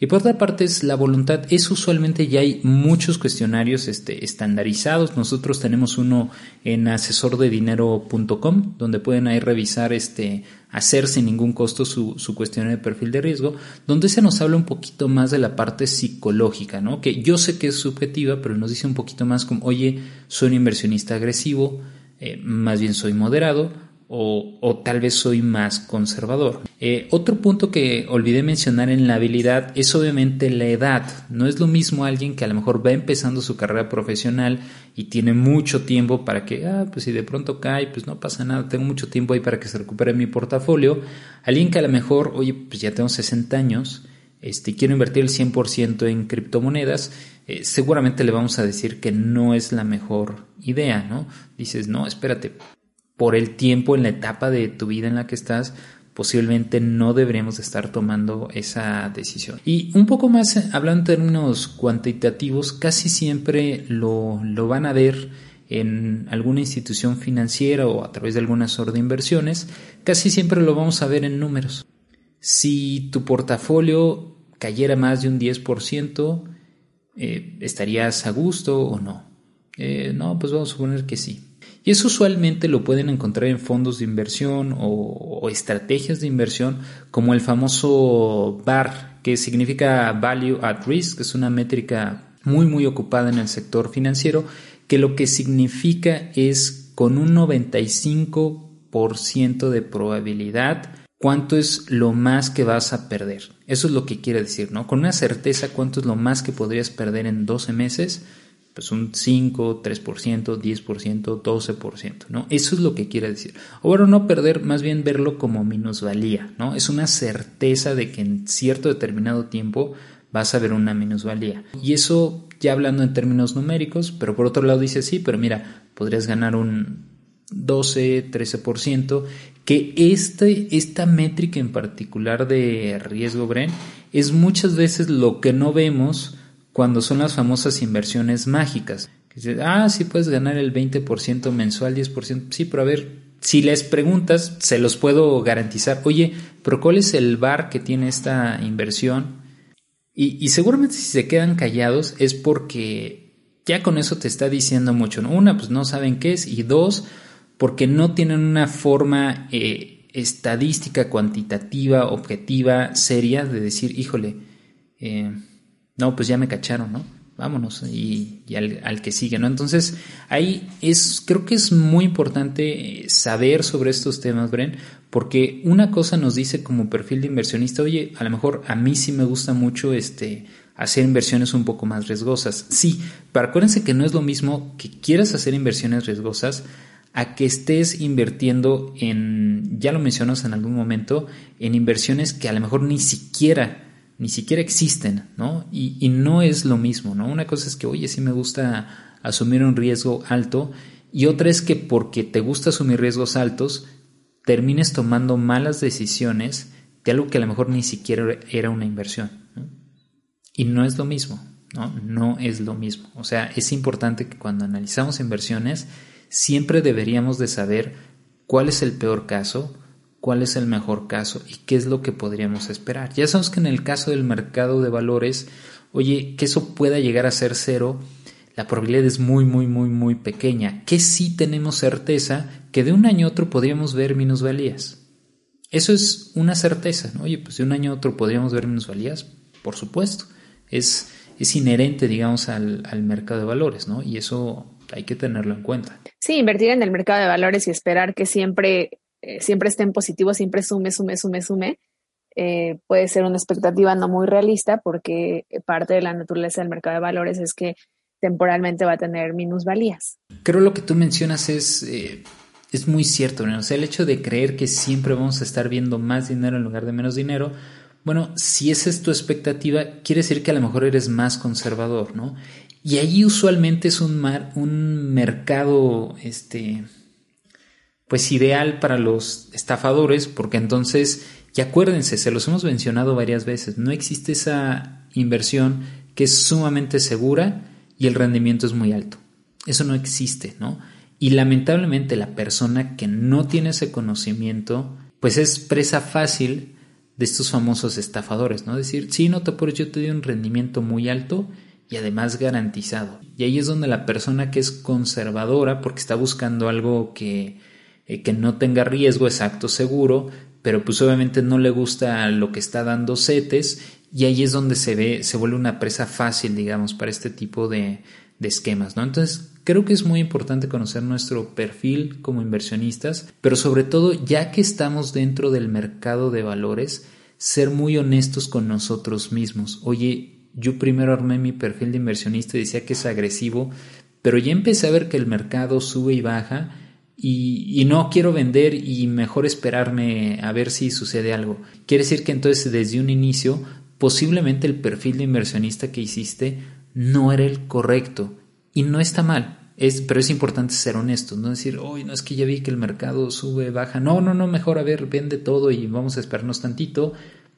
Y 0.00 0.06
por 0.06 0.20
otra 0.20 0.38
parte 0.38 0.64
es 0.64 0.82
la 0.82 0.94
voluntad. 0.94 1.42
Es 1.50 1.70
usualmente 1.70 2.26
ya 2.26 2.40
hay 2.40 2.62
muchos 2.62 3.18
cuestionarios 3.18 3.86
este, 3.86 4.24
estandarizados. 4.24 5.14
Nosotros 5.14 5.60
tenemos 5.60 5.98
uno 5.98 6.30
en 6.64 6.88
asesordedinero.com 6.88 8.78
donde 8.78 8.98
pueden 8.98 9.26
ahí 9.26 9.40
revisar, 9.40 9.92
este, 9.92 10.44
hacer 10.70 11.06
sin 11.06 11.26
ningún 11.26 11.52
costo 11.52 11.84
su, 11.84 12.14
su 12.16 12.34
cuestionario 12.34 12.78
de 12.78 12.82
perfil 12.82 13.10
de 13.10 13.20
riesgo, 13.20 13.56
donde 13.86 14.08
se 14.08 14.22
nos 14.22 14.40
habla 14.40 14.56
un 14.56 14.64
poquito 14.64 15.06
más 15.06 15.30
de 15.30 15.38
la 15.38 15.54
parte 15.54 15.86
psicológica, 15.86 16.80
¿no? 16.80 17.02
Que 17.02 17.20
yo 17.20 17.36
sé 17.36 17.58
que 17.58 17.66
es 17.66 17.74
subjetiva, 17.74 18.40
pero 18.40 18.56
nos 18.56 18.70
dice 18.70 18.86
un 18.86 18.94
poquito 18.94 19.26
más 19.26 19.44
como, 19.44 19.66
oye, 19.66 20.00
soy 20.28 20.48
un 20.48 20.54
inversionista 20.54 21.16
agresivo, 21.16 21.82
eh, 22.20 22.40
más 22.42 22.80
bien 22.80 22.94
soy 22.94 23.14
moderado 23.14 23.72
o, 24.12 24.82
tal 24.84 25.00
vez 25.00 25.14
soy 25.14 25.40
más 25.40 25.78
conservador. 25.78 26.62
Eh, 26.80 27.06
otro 27.12 27.36
punto 27.36 27.70
que 27.70 28.06
olvidé 28.08 28.42
mencionar 28.42 28.90
en 28.90 29.06
la 29.06 29.14
habilidad 29.14 29.70
es 29.76 29.94
obviamente 29.94 30.50
la 30.50 30.64
edad. 30.64 31.28
No 31.28 31.46
es 31.46 31.60
lo 31.60 31.68
mismo 31.68 32.04
alguien 32.04 32.34
que 32.34 32.44
a 32.44 32.48
lo 32.48 32.54
mejor 32.54 32.84
va 32.84 32.90
empezando 32.90 33.40
su 33.40 33.56
carrera 33.56 33.88
profesional 33.88 34.58
y 34.96 35.04
tiene 35.04 35.32
mucho 35.32 35.82
tiempo 35.82 36.24
para 36.24 36.44
que, 36.44 36.66
ah, 36.66 36.86
pues 36.92 37.04
si 37.04 37.12
de 37.12 37.22
pronto 37.22 37.60
cae, 37.60 37.86
pues 37.86 38.08
no 38.08 38.18
pasa 38.18 38.44
nada, 38.44 38.68
tengo 38.68 38.84
mucho 38.84 39.08
tiempo 39.08 39.34
ahí 39.34 39.40
para 39.40 39.60
que 39.60 39.68
se 39.68 39.78
recupere 39.78 40.12
mi 40.12 40.26
portafolio. 40.26 41.02
Alguien 41.44 41.70
que 41.70 41.78
a 41.78 41.82
lo 41.82 41.88
mejor, 41.88 42.32
oye, 42.34 42.52
pues 42.52 42.80
ya 42.80 42.92
tengo 42.92 43.08
60 43.08 43.56
años 43.56 44.02
este, 44.42 44.74
quiero 44.74 44.94
invertir 44.94 45.22
el 45.22 45.28
100% 45.28 46.08
en 46.08 46.26
criptomonedas, 46.26 47.12
eh, 47.46 47.64
seguramente 47.64 48.24
le 48.24 48.32
vamos 48.32 48.58
a 48.58 48.64
decir 48.64 49.00
que 49.00 49.12
no 49.12 49.54
es 49.54 49.72
la 49.72 49.84
mejor 49.84 50.46
idea, 50.62 51.02
¿no? 51.02 51.26
Dices, 51.58 51.88
no, 51.88 52.06
espérate, 52.06 52.52
por 53.16 53.34
el 53.34 53.56
tiempo 53.56 53.96
en 53.96 54.02
la 54.02 54.10
etapa 54.10 54.50
de 54.50 54.68
tu 54.68 54.86
vida 54.86 55.08
en 55.08 55.14
la 55.14 55.26
que 55.26 55.34
estás, 55.34 55.74
posiblemente 56.14 56.80
no 56.80 57.12
deberíamos 57.12 57.58
estar 57.58 57.92
tomando 57.92 58.48
esa 58.52 59.10
decisión. 59.14 59.60
Y 59.64 59.90
un 59.96 60.06
poco 60.06 60.28
más, 60.28 60.56
eh, 60.56 60.70
hablando 60.72 61.12
en 61.12 61.18
términos 61.18 61.68
cuantitativos, 61.68 62.72
casi 62.72 63.08
siempre 63.08 63.84
lo, 63.88 64.40
lo 64.44 64.68
van 64.68 64.86
a 64.86 64.92
ver 64.92 65.30
en 65.68 66.26
alguna 66.30 66.60
institución 66.60 67.16
financiera 67.16 67.86
o 67.86 68.04
a 68.04 68.10
través 68.10 68.34
de 68.34 68.40
algún 68.40 68.62
asesor 68.62 68.92
de 68.92 68.98
inversiones, 68.98 69.68
casi 70.02 70.28
siempre 70.28 70.62
lo 70.62 70.74
vamos 70.74 71.00
a 71.00 71.06
ver 71.06 71.24
en 71.24 71.38
números. 71.38 71.86
Si 72.40 73.08
tu 73.12 73.24
portafolio 73.24 74.29
cayera 74.60 74.94
más 74.94 75.22
de 75.22 75.28
un 75.28 75.40
10%, 75.40 76.44
eh, 77.16 77.56
¿estarías 77.58 78.24
a 78.26 78.30
gusto 78.30 78.82
o 78.82 79.00
no? 79.00 79.24
Eh, 79.76 80.12
no, 80.14 80.38
pues 80.38 80.52
vamos 80.52 80.68
a 80.68 80.72
suponer 80.72 81.06
que 81.06 81.16
sí. 81.16 81.48
Y 81.82 81.90
eso 81.90 82.06
usualmente 82.08 82.68
lo 82.68 82.84
pueden 82.84 83.08
encontrar 83.08 83.48
en 83.48 83.58
fondos 83.58 83.98
de 83.98 84.04
inversión 84.04 84.76
o, 84.78 85.48
estrategias 85.50 86.20
de 86.20 86.28
inversión 86.28 86.78
como 87.10 87.34
el 87.34 87.40
famoso 87.40 88.62
VAR, 88.64 89.18
que 89.22 89.36
significa 89.36 90.12
Value 90.12 90.60
at 90.62 90.86
Risk, 90.86 91.16
que 91.16 91.22
es 91.22 91.34
una 91.34 91.50
métrica 91.50 92.36
muy 92.44 92.66
muy 92.66 92.86
ocupada 92.86 93.30
en 93.30 93.38
el 93.38 93.48
sector 93.48 93.90
financiero, 93.90 94.44
que 94.86 94.98
lo 94.98 95.16
que 95.16 95.26
significa 95.26 96.30
es 96.34 96.92
con 96.94 97.18
un 97.18 97.34
95% 97.34 99.70
de 99.70 99.82
probabilidad 99.82 100.99
cuánto 101.20 101.58
es 101.58 101.90
lo 101.90 102.14
más 102.14 102.48
que 102.48 102.64
vas 102.64 102.94
a 102.94 103.10
perder. 103.10 103.52
Eso 103.66 103.86
es 103.86 103.92
lo 103.92 104.06
que 104.06 104.22
quiere 104.22 104.40
decir, 104.40 104.72
¿no? 104.72 104.86
Con 104.86 105.00
una 105.00 105.12
certeza, 105.12 105.68
cuánto 105.68 106.00
es 106.00 106.06
lo 106.06 106.16
más 106.16 106.42
que 106.42 106.50
podrías 106.50 106.88
perder 106.88 107.26
en 107.26 107.44
12 107.44 107.74
meses, 107.74 108.24
pues 108.72 108.90
un 108.90 109.14
5, 109.14 109.82
3%, 109.82 110.58
10%, 110.58 111.42
12%, 111.42 112.14
¿no? 112.30 112.46
Eso 112.48 112.74
es 112.74 112.80
lo 112.80 112.94
que 112.94 113.08
quiere 113.08 113.28
decir. 113.28 113.52
O 113.82 113.88
bueno, 113.88 114.06
no 114.06 114.26
perder, 114.26 114.62
más 114.62 114.80
bien 114.80 115.04
verlo 115.04 115.36
como 115.36 115.62
minusvalía, 115.62 116.54
¿no? 116.56 116.74
Es 116.74 116.88
una 116.88 117.06
certeza 117.06 117.94
de 117.94 118.10
que 118.10 118.22
en 118.22 118.48
cierto 118.48 118.88
determinado 118.88 119.44
tiempo 119.44 119.92
vas 120.32 120.54
a 120.54 120.58
ver 120.58 120.72
una 120.72 120.94
minusvalía. 120.94 121.64
Y 121.82 121.92
eso 121.92 122.48
ya 122.60 122.72
hablando 122.72 123.02
en 123.02 123.12
términos 123.12 123.54
numéricos, 123.54 124.10
pero 124.10 124.34
por 124.34 124.46
otro 124.46 124.62
lado 124.62 124.78
dice 124.78 125.02
sí, 125.02 125.18
pero 125.18 125.36
mira, 125.36 125.84
podrías 125.92 126.26
ganar 126.26 126.56
un 126.56 127.10
12, 127.50 128.30
13%, 128.30 129.24
que 129.64 129.94
este, 129.96 130.74
esta 130.76 131.06
métrica 131.06 131.60
en 131.60 131.72
particular 131.72 132.48
de 132.48 132.98
riesgo, 132.98 133.46
Bren, 133.46 133.70
es 134.12 134.32
muchas 134.32 134.76
veces 134.76 135.08
lo 135.08 135.40
que 135.40 135.52
no 135.52 135.72
vemos 135.72 136.36
cuando 136.72 137.00
son 137.02 137.18
las 137.18 137.34
famosas 137.34 137.82
inversiones 137.82 138.46
mágicas. 138.46 139.10
Ah, 139.62 139.88
sí 139.88 140.04
puedes 140.04 140.28
ganar 140.28 140.56
el 140.56 140.72
20% 140.72 141.52
mensual, 141.52 141.94
10%. 141.94 142.46
Sí, 142.50 142.64
pero 142.64 142.82
a 142.82 142.86
ver, 142.86 143.20
si 143.40 143.62
les 143.62 143.82
preguntas, 143.82 144.56
se 144.60 144.78
los 144.78 144.96
puedo 144.96 145.42
garantizar. 145.42 146.00
Oye, 146.04 146.34
pero 146.62 146.80
¿cuál 146.80 146.98
es 146.98 147.14
el 147.14 147.36
bar 147.36 147.70
que 147.70 147.80
tiene 147.80 148.08
esta 148.08 148.60
inversión? 148.62 149.40
Y, 150.12 150.48
seguramente 150.48 150.96
si 150.96 151.02
se 151.02 151.26
quedan 151.28 151.54
callados 151.54 152.14
es 152.18 152.34
porque 152.34 153.62
ya 153.64 153.82
con 153.82 153.96
eso 153.96 154.18
te 154.18 154.28
está 154.28 154.50
diciendo 154.50 154.92
mucho. 154.92 155.22
Una, 155.22 155.56
pues 155.56 155.70
no 155.70 155.86
saben 155.86 156.18
qué 156.18 156.34
es. 156.34 156.46
Y 156.46 156.62
dos, 156.62 157.04
porque 157.60 157.86
no 157.86 158.14
tienen 158.14 158.40
una 158.40 158.66
forma 158.66 159.46
eh, 159.52 160.08
estadística, 160.14 161.10
cuantitativa, 161.10 162.06
objetiva, 162.06 162.94
seria 162.94 163.44
de 163.44 163.60
decir, 163.60 163.98
híjole, 163.98 164.36
eh, 164.98 165.30
no, 165.98 166.16
pues 166.16 166.26
ya 166.26 166.38
me 166.38 166.48
cacharon, 166.48 166.90
¿no? 166.90 167.04
Vámonos 167.36 167.82
y, 167.82 168.44
al, 168.56 169.02
que 169.02 169.12
sigue, 169.12 169.38
¿no? 169.38 169.46
Entonces, 169.46 169.98
ahí 170.30 170.70
es, 170.80 171.22
creo 171.26 171.44
que 171.44 171.54
es 171.54 171.70
muy 171.70 172.06
importante 172.06 173.04
saber 173.08 173.62
sobre 173.62 173.90
estos 173.90 174.22
temas, 174.22 174.50
Bren, 174.50 174.76
porque 175.10 175.60
una 175.66 175.90
cosa 175.90 176.16
nos 176.16 176.36
dice 176.36 176.62
como 176.62 176.88
perfil 176.88 177.20
de 177.20 177.26
inversionista, 177.26 177.82
oye, 177.82 178.14
a 178.16 178.24
lo 178.24 178.30
mejor 178.30 178.62
a 178.68 178.74
mí 178.74 178.96
sí 178.96 179.12
me 179.12 179.24
gusta 179.24 179.52
mucho 179.52 179.92
este 179.92 180.46
hacer 180.76 181.04
inversiones 181.04 181.52
un 181.52 181.66
poco 181.66 181.84
más 181.84 182.08
riesgosas. 182.08 182.64
Sí, 182.70 183.02
pero 183.32 183.48
acuérdense 183.48 183.84
que 183.84 183.92
no 183.92 184.06
es 184.06 184.14
lo 184.14 184.22
mismo 184.22 184.76
que 184.78 184.88
quieras 184.88 185.34
hacer 185.34 185.52
inversiones 185.52 186.06
riesgosas 186.06 186.64
a 187.12 187.34
que 187.34 187.44
estés 187.44 188.00
invirtiendo 188.00 188.94
en, 188.96 189.78
ya 189.80 189.92
lo 189.92 189.98
mencionas 189.98 190.44
en 190.44 190.54
algún 190.54 190.74
momento, 190.74 191.26
en 191.58 191.74
inversiones 191.74 192.32
que 192.32 192.48
a 192.48 192.52
lo 192.52 192.60
mejor 192.60 192.82
ni 192.82 192.98
siquiera 192.98 193.90
ni 194.20 194.28
siquiera 194.28 194.60
existen, 194.60 195.30
¿no? 195.38 195.66
Y, 195.72 196.10
no 196.10 196.42
es 196.42 196.66
lo 196.66 196.76
mismo, 196.76 197.14
¿no? 197.14 197.26
Una 197.26 197.46
cosa 197.46 197.66
es 197.66 197.74
que, 197.76 197.86
oye, 197.86 198.06
sí 198.06 198.20
me 198.20 198.32
gusta 198.32 199.16
asumir 199.22 199.64
un 199.64 199.76
riesgo 199.76 200.22
alto 200.28 200.72
y 201.10 201.24
otra 201.24 201.48
es 201.48 201.62
que 201.62 201.74
porque 201.74 202.22
te 202.22 202.40
gusta 202.40 202.68
asumir 202.68 203.00
riesgos 203.00 203.36
altos, 203.36 203.86
termines 204.44 204.92
tomando 204.92 205.38
malas 205.38 205.80
decisiones 205.80 206.70
de 207.02 207.12
algo 207.12 207.28
que 207.28 207.38
a 207.38 207.40
lo 207.40 207.46
mejor 207.46 207.70
ni 207.70 207.82
siquiera 207.82 208.38
era 208.50 208.68
una 208.68 208.84
inversión. 208.84 209.30
Y 210.52 210.64
no 210.64 210.84
es 210.84 210.98
lo 210.98 211.06
mismo, 211.06 211.42
¿no? 211.74 211.88
No 212.04 212.36
es 212.38 212.60
lo 212.60 212.74
mismo. 212.74 213.08
O 213.14 213.24
sea, 213.24 213.50
es 213.56 213.72
importante 213.72 214.28
que 214.28 214.36
cuando 214.36 214.66
analizamos 214.66 215.20
inversiones, 215.20 215.88
siempre 216.30 216.80
deberíamos 216.80 217.36
de 217.36 217.48
saber 217.48 217.94
cuál 218.46 218.70
es 218.70 218.80
el 218.80 218.92
peor 218.92 219.26
caso, 219.26 219.76
cuál 220.20 220.42
es 220.42 220.56
el 220.56 220.66
mejor 220.66 221.06
caso 221.08 221.42
y 221.46 221.56
qué 221.66 221.76
es 221.76 221.86
lo 221.86 222.00
que 222.00 222.12
podríamos 222.12 222.70
esperar. 222.70 223.12
Ya 223.12 223.26
sabemos 223.26 223.50
que 223.50 223.60
en 223.60 223.66
el 223.66 223.82
caso 223.82 224.10
del 224.10 224.24
mercado 224.24 224.80
de 224.80 224.88
valores, 224.88 225.48
oye, 225.92 226.36
que 226.36 226.46
eso 226.46 226.74
pueda 226.74 226.98
llegar 226.98 227.26
a 227.26 227.30
ser 227.30 227.54
cero, 227.54 228.00
la 228.56 228.66
probabilidad 228.66 229.04
es 229.04 229.18
muy, 229.18 229.44
muy, 229.44 229.66
muy, 229.66 229.88
muy 229.88 230.14
pequeña. 230.14 230.84
Que 230.84 231.00
sí 231.00 231.36
tenemos 231.36 231.76
certeza 231.76 232.50
que 232.72 232.84
de 232.84 232.92
un 232.92 233.06
año 233.06 233.26
a 233.26 233.30
otro 233.30 233.50
podríamos 233.50 233.94
ver 233.94 234.14
minusvalías. 234.14 234.98
Eso 235.70 235.92
es 235.92 236.32
una 236.34 236.54
certeza, 236.54 237.10
¿no? 237.14 237.24
Oye, 237.24 237.38
pues 237.38 237.56
de 237.56 237.62
un 237.62 237.72
año 237.72 237.92
a 237.92 237.94
otro 237.94 238.16
podríamos 238.16 238.52
ver 238.52 238.66
minusvalías, 238.66 239.26
por 239.62 239.76
supuesto. 239.76 240.26
Es, 240.68 241.12
es 241.38 241.56
inherente, 241.56 242.08
digamos, 242.08 242.48
al, 242.48 242.82
al 242.86 243.02
mercado 243.02 243.40
de 243.40 243.46
valores, 243.46 243.86
¿no? 243.86 244.02
Y 244.02 244.16
eso 244.16 244.69
hay 244.92 245.04
que 245.04 245.16
tenerlo 245.16 245.54
en 245.54 245.62
cuenta. 245.62 246.00
Sí, 246.18 246.36
invertir 246.36 246.70
en 246.70 246.82
el 246.82 246.90
mercado 246.90 247.20
de 247.20 247.28
valores 247.28 247.66
y 247.68 247.70
esperar 247.70 248.14
que 248.14 248.26
siempre 248.26 248.90
eh, 249.22 249.40
siempre 249.40 249.68
esté 249.68 249.82
en 249.82 249.92
positivo, 249.92 250.32
siempre 250.32 250.62
sume, 250.62 250.90
sume, 250.90 251.16
sume, 251.16 251.42
sume, 251.42 251.78
eh, 252.36 252.78
puede 252.86 253.06
ser 253.08 253.24
una 253.24 253.36
expectativa 253.36 253.94
no 253.94 254.08
muy 254.08 254.26
realista 254.26 254.78
porque 254.78 255.44
parte 255.66 255.94
de 255.94 256.02
la 256.02 256.14
naturaleza 256.14 256.62
del 256.62 256.70
mercado 256.70 256.94
de 256.94 257.00
valores 257.00 257.38
es 257.38 257.52
que 257.52 257.74
temporalmente 258.20 258.84
va 258.84 258.92
a 258.92 258.98
tener 258.98 259.34
minusvalías. 259.34 260.18
Creo 260.42 260.60
lo 260.60 260.72
que 260.72 260.82
tú 260.82 260.94
mencionas 260.94 261.48
es, 261.48 261.82
eh, 261.82 262.22
es 262.72 262.88
muy 262.88 263.04
cierto, 263.04 263.46
¿no? 263.46 263.58
O 263.58 263.62
sea, 263.62 263.76
el 263.76 263.84
hecho 263.84 264.06
de 264.06 264.22
creer 264.22 264.56
que 264.56 264.66
siempre 264.66 265.14
vamos 265.14 265.40
a 265.40 265.44
estar 265.44 265.68
viendo 265.68 265.98
más 265.98 266.28
dinero 266.28 266.56
en 266.56 266.62
lugar 266.62 266.86
de 266.86 266.92
menos 266.92 267.14
dinero, 267.14 267.52
bueno, 268.02 268.32
si 268.36 268.70
esa 268.70 268.88
es 268.88 269.02
tu 269.02 269.10
expectativa, 269.10 269.84
quiere 270.02 270.20
decir 270.22 270.42
que 270.42 270.50
a 270.50 270.54
lo 270.54 270.62
mejor 270.62 270.84
eres 270.84 271.10
más 271.10 271.36
conservador, 271.36 272.16
¿no? 272.16 272.34
Y 272.82 272.98
ahí 272.98 273.24
usualmente 273.24 273.88
es 273.88 274.00
un, 274.00 274.18
mar, 274.18 274.52
un 274.54 275.12
mercado, 275.12 276.16
este, 276.22 276.84
pues 278.08 278.32
ideal 278.32 278.80
para 278.80 278.98
los 278.98 279.50
estafadores, 279.52 280.28
porque 280.28 280.56
entonces, 280.56 281.26
y 281.54 281.60
acuérdense, 281.60 282.16
se 282.16 282.30
los 282.30 282.48
hemos 282.48 282.64
mencionado 282.64 283.14
varias 283.14 283.44
veces, 283.44 283.76
no 283.76 283.90
existe 283.90 284.32
esa 284.32 285.06
inversión 285.12 285.80
que 286.14 286.24
es 286.24 286.42
sumamente 286.42 287.00
segura 287.00 287.70
y 287.98 288.06
el 288.06 288.14
rendimiento 288.14 288.66
es 288.66 288.72
muy 288.72 288.92
alto. 288.92 289.18
Eso 289.66 289.84
no 289.84 289.94
existe, 289.94 290.56
¿no? 290.58 290.78
Y 291.18 291.30
lamentablemente 291.30 292.16
la 292.16 292.34
persona 292.34 292.96
que 292.96 293.06
no 293.06 293.46
tiene 293.46 293.70
ese 293.70 293.92
conocimiento, 293.92 294.96
pues 295.20 295.36
es 295.36 295.58
presa 295.58 296.00
fácil 296.00 296.76
de 297.18 297.24
estos 297.26 297.50
famosos 297.50 297.98
estafadores, 297.98 298.66
¿no? 298.66 298.74
Decir, 298.74 299.12
sí, 299.12 299.28
no 299.28 299.42
te 299.42 299.50
apures, 299.50 299.74
yo 299.74 299.90
te 299.90 300.00
doy 300.00 300.10
un 300.10 300.22
rendimiento 300.22 300.80
muy 300.80 301.10
alto 301.10 301.46
y 301.90 301.96
además 301.96 302.38
garantizado. 302.38 303.20
Y 303.36 303.44
ahí 303.44 303.58
es 303.58 303.66
donde 303.66 303.88
la 303.88 304.06
persona 304.06 304.50
que 304.50 304.60
es 304.60 304.70
conservadora, 304.70 305.80
porque 305.80 306.00
está 306.00 306.14
buscando 306.14 306.68
algo 306.68 307.12
que 307.12 307.58
eh, 308.10 308.22
que 308.22 308.32
no 308.32 308.58
tenga 308.58 308.82
riesgo 308.82 309.28
exacto 309.28 309.68
seguro, 309.68 310.30
pero 310.62 310.84
pues 310.84 311.00
obviamente 311.00 311.42
no 311.42 311.60
le 311.60 311.70
gusta 311.70 312.28
lo 312.28 312.50
que 312.50 312.58
está 312.58 312.82
dando 312.82 313.14
CETES 313.14 313.82
y 314.12 314.24
ahí 314.24 314.42
es 314.42 314.50
donde 314.50 314.74
se 314.74 314.96
ve, 314.96 315.22
se 315.22 315.36
vuelve 315.36 315.54
una 315.54 315.78
presa 315.78 316.06
fácil, 316.06 316.56
digamos, 316.56 316.92
para 316.92 317.12
este 317.12 317.30
tipo 317.30 317.68
de, 317.68 318.02
de 318.40 318.48
esquemas, 318.48 318.96
¿no? 318.96 319.04
Entonces, 319.04 319.52
creo 319.62 319.84
que 319.84 319.92
es 319.92 320.04
muy 320.04 320.18
importante 320.18 320.68
conocer 320.68 321.04
nuestro 321.04 321.54
perfil 321.54 322.20
como 322.20 322.42
inversionistas, 322.42 323.32
pero 323.40 323.54
sobre 323.54 323.84
todo, 323.84 324.12
ya 324.12 324.50
que 324.50 324.60
estamos 324.60 325.12
dentro 325.12 325.52
del 325.52 325.68
mercado 325.68 326.32
de 326.32 326.42
valores, 326.42 327.06
ser 327.36 327.70
muy 327.70 327.96
honestos 327.96 328.48
con 328.48 328.66
nosotros 328.66 329.30
mismos. 329.30 329.78
Oye, 329.84 330.39
yo 330.54 330.78
primero 330.78 331.12
armé 331.12 331.38
mi 331.38 331.52
perfil 331.52 331.92
de 331.92 331.98
inversionista 331.98 332.56
y 332.56 332.60
decía 332.60 332.84
que 332.84 332.94
es 332.94 333.06
agresivo, 333.06 333.70
pero 334.22 334.38
ya 334.38 334.52
empecé 334.52 334.86
a 334.86 334.90
ver 334.90 335.08
que 335.08 335.16
el 335.16 335.26
mercado 335.26 335.80
sube 335.80 336.12
y 336.14 336.20
baja 336.20 336.76
y, 337.16 337.84
no 337.86 338.08
quiero 338.10 338.32
vender 338.32 338.74
y 338.74 339.06
mejor 339.06 339.44
esperarme 339.44 340.40
a 340.42 340.52
ver 340.52 340.70
si 340.70 340.90
sucede 340.90 341.34
algo. 341.34 341.60
Quiere 341.86 342.04
decir 342.04 342.24
que 342.24 342.32
entonces 342.32 342.72
desde 342.72 343.00
un 343.00 343.10
inicio 343.10 343.62
posiblemente 343.98 344.66
el 344.66 344.76
perfil 344.76 345.18
de 345.18 345.24
inversionista 345.24 345.92
que 345.92 346.00
hiciste 346.00 346.62
no 346.94 347.32
era 347.32 347.44
el 347.44 347.66
correcto 347.66 348.38
y 348.72 348.82
no 348.84 349.00
está 349.00 349.22
mal. 349.22 349.58
Es, 349.76 350.02
pero 350.02 350.20
es 350.20 350.30
importante 350.30 350.74
ser 350.74 350.96
honesto, 350.96 351.36
no 351.36 351.50
decir, 351.50 351.78
hoy 351.78 352.04
no 352.04 352.12
es 352.12 352.22
que 352.22 352.34
ya 352.34 352.44
vi 352.44 352.60
que 352.60 352.70
el 352.70 352.76
mercado 352.76 353.30
sube, 353.30 353.70
baja. 353.70 353.98
No, 354.00 354.20
no, 354.20 354.34
no, 354.34 354.46
mejor 354.46 354.78
a 354.78 354.82
ver, 354.82 355.06
vende 355.06 355.38
todo 355.38 355.70
y 355.70 355.86
vamos 355.86 356.16
a 356.16 356.20
esperarnos 356.20 356.60
tantito. 356.60 357.14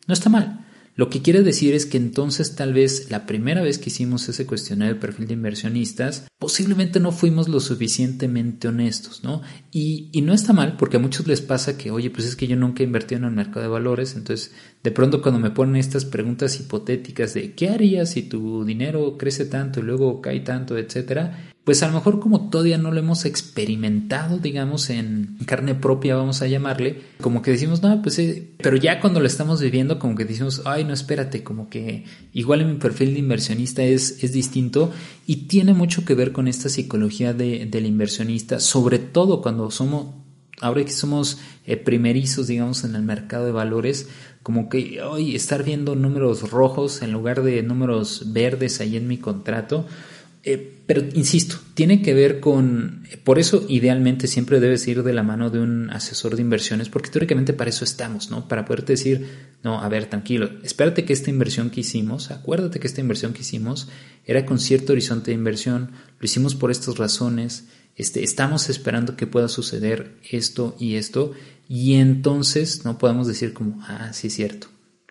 No 0.07 0.15
está 0.15 0.31
mal. 0.31 0.67
Lo 0.95 1.09
que 1.09 1.23
quiere 1.23 1.43
decir 1.43 1.75
es 1.75 1.87
que 1.87 1.97
entonces 1.97 2.55
tal 2.55 2.75
vez 2.75 3.11
la 3.11 3.25
primera 3.25 3.63
vez 3.63 3.79
que 3.79 3.89
hicimos 3.89 4.29
ese 4.29 4.47
cuestionario 4.47 4.95
de 4.95 5.01
perfil 5.01 5.27
de 5.27 5.35
inversionistas, 5.35 6.27
posiblemente 6.39 7.01
no 7.01 7.13
fuimos 7.13 7.49
lo 7.49 7.61
suficientemente 7.61 8.69
honestos, 8.69 9.25
¿no? 9.25 9.41
Y, 9.71 10.11
y, 10.13 10.21
no 10.21 10.35
está 10.35 10.53
mal, 10.53 10.77
porque 10.77 10.99
a 10.99 11.01
muchos 11.01 11.27
les 11.27 11.41
pasa 11.41 11.79
que, 11.79 11.91
oye, 11.91 12.11
pues 12.11 12.27
es 12.27 12.37
que 12.37 12.47
yo 12.47 12.57
nunca 12.57 12.83
he 12.83 12.87
invertido 12.87 13.21
en 13.21 13.25
el 13.25 13.31
mercado 13.31 13.63
de 13.63 13.69
valores, 13.69 14.17
entonces 14.17 14.53
de 14.83 14.91
pronto 14.91 15.23
cuando 15.23 15.41
me 15.41 15.51
ponen 15.51 15.77
estas 15.77 16.05
preguntas 16.05 16.59
hipotéticas 16.59 17.35
de 17.35 17.53
¿qué 17.53 17.71
harías 17.71 18.11
si 18.11 18.23
tu 18.23 18.65
dinero 18.65 19.17
crece 19.19 19.45
tanto 19.45 19.81
y 19.81 19.85
luego 19.85 20.21
cae 20.21 20.41
tanto, 20.41 20.77
etcétera? 20.77 21.53
pues 21.65 21.83
a 21.85 21.87
lo 21.87 21.95
mejor 21.95 22.19
como 22.19 22.51
todavía 22.51 22.77
no 22.77 22.91
lo 22.91 22.99
hemos 22.99 23.25
experimentado, 23.25 24.39
digamos, 24.39 24.91
en 24.91 25.37
carne 25.47 25.77
propia, 25.77 26.17
vamos 26.17 26.43
a 26.43 26.49
llamarle, 26.49 27.03
como 27.21 27.41
que 27.41 27.53
decimos, 27.53 27.83
no, 27.83 28.03
pues, 28.03 28.19
eh", 28.19 28.51
pero 28.59 28.77
ya 28.77 29.01
cuando 29.01 29.21
lo 29.21 29.27
estamos 29.27 29.61
viviendo, 29.61 30.01
como 30.01 30.17
que 30.17 30.25
decimos, 30.25 30.63
ay, 30.65 30.85
no, 30.85 30.93
espérate, 30.93 31.45
como 31.45 31.69
que 31.71 32.05
igual 32.33 32.63
en 32.63 32.73
mi 32.73 32.79
perfil 32.79 33.15
de 33.15 33.21
inversionista 33.21 33.85
es, 33.85 34.25
es 34.25 34.33
distinto 34.33 34.91
y 35.25 35.47
tiene 35.47 35.73
mucho 35.73 36.05
que 36.05 36.15
ver 36.15 36.33
con 36.33 36.49
esta 36.49 36.69
psicología 36.69 37.33
de, 37.33 37.67
del 37.67 37.87
inversionista, 37.87 38.59
sobre 38.59 38.99
todo 38.99 39.41
cuando 39.41 39.71
somos, 39.71 40.17
ahora 40.61 40.85
que 40.85 40.91
somos 40.91 41.39
eh, 41.65 41.77
primerizos, 41.77 42.49
digamos, 42.49 42.83
en 42.83 42.97
el 42.97 43.03
mercado 43.03 43.47
de 43.47 43.53
valores, 43.53 44.09
como 44.43 44.69
que 44.69 45.01
hoy 45.03 45.35
estar 45.37 45.65
viendo 45.65 45.95
números 45.95 46.51
rojos 46.51 47.03
en 47.03 47.13
lugar 47.13 47.43
de 47.43 47.63
números 47.63 48.33
verdes 48.33 48.81
ahí 48.81 48.97
en 48.97 49.07
mi 49.07 49.19
contrato, 49.19 49.87
eh, 50.45 50.73
pero 50.87 51.03
insisto, 51.15 51.57
tiene 51.75 52.03
que 52.03 52.15
ver 52.15 52.41
con, 52.41 53.05
por 53.23 53.39
eso 53.39 53.65
idealmente 53.69 54.27
siempre 54.27 54.59
debes 54.59 54.87
ir 54.89 55.05
de 55.05 55.13
la 55.13 55.23
mano 55.23 55.51
de 55.51 55.61
un 55.61 55.89
asesor 55.91 56.35
de 56.35 56.43
inversiones, 56.43 56.89
porque 56.89 57.11
teóricamente 57.11 57.53
para 57.53 57.71
eso 57.71 57.85
estamos, 57.85 58.31
¿no? 58.31 58.49
Para 58.49 58.65
poderte 58.65 58.95
decir, 58.95 59.29
no, 59.63 59.81
a 59.81 59.89
ver, 59.89 60.07
tranquilo, 60.07 60.51
espérate 60.65 61.05
que 61.05 61.13
esta 61.13 61.31
inversión 61.31 61.71
que 61.71 61.81
hicimos, 61.81 62.33
acuérdate 62.33 62.81
que 62.81 62.89
esta 62.89 63.01
inversión 63.01 63.33
que 63.33 63.43
hicimos 63.43 63.89
era 64.27 64.45
con 64.45 64.59
cierto 64.59 64.93
horizonte 64.93 65.31
de 65.31 65.37
inversión, 65.37 65.93
lo 66.19 66.25
hicimos 66.25 66.57
por 66.57 66.73
estas 66.73 66.99
razones, 66.99 67.69
este, 67.95 68.25
estamos 68.25 68.69
esperando 68.69 69.17
que 69.17 69.29
pueda 69.29 69.49
suceder 69.49 70.17
esto 70.29 70.75
y 70.81 70.97
esto, 70.97 71.33
y 71.75 71.95
entonces 71.95 72.85
no 72.85 72.99
podemos 72.99 73.27
decir 73.27 73.55
como, 73.55 73.81
ah, 73.85 74.13
sí 74.13 74.27
es 74.27 74.35
cierto, 74.35 74.67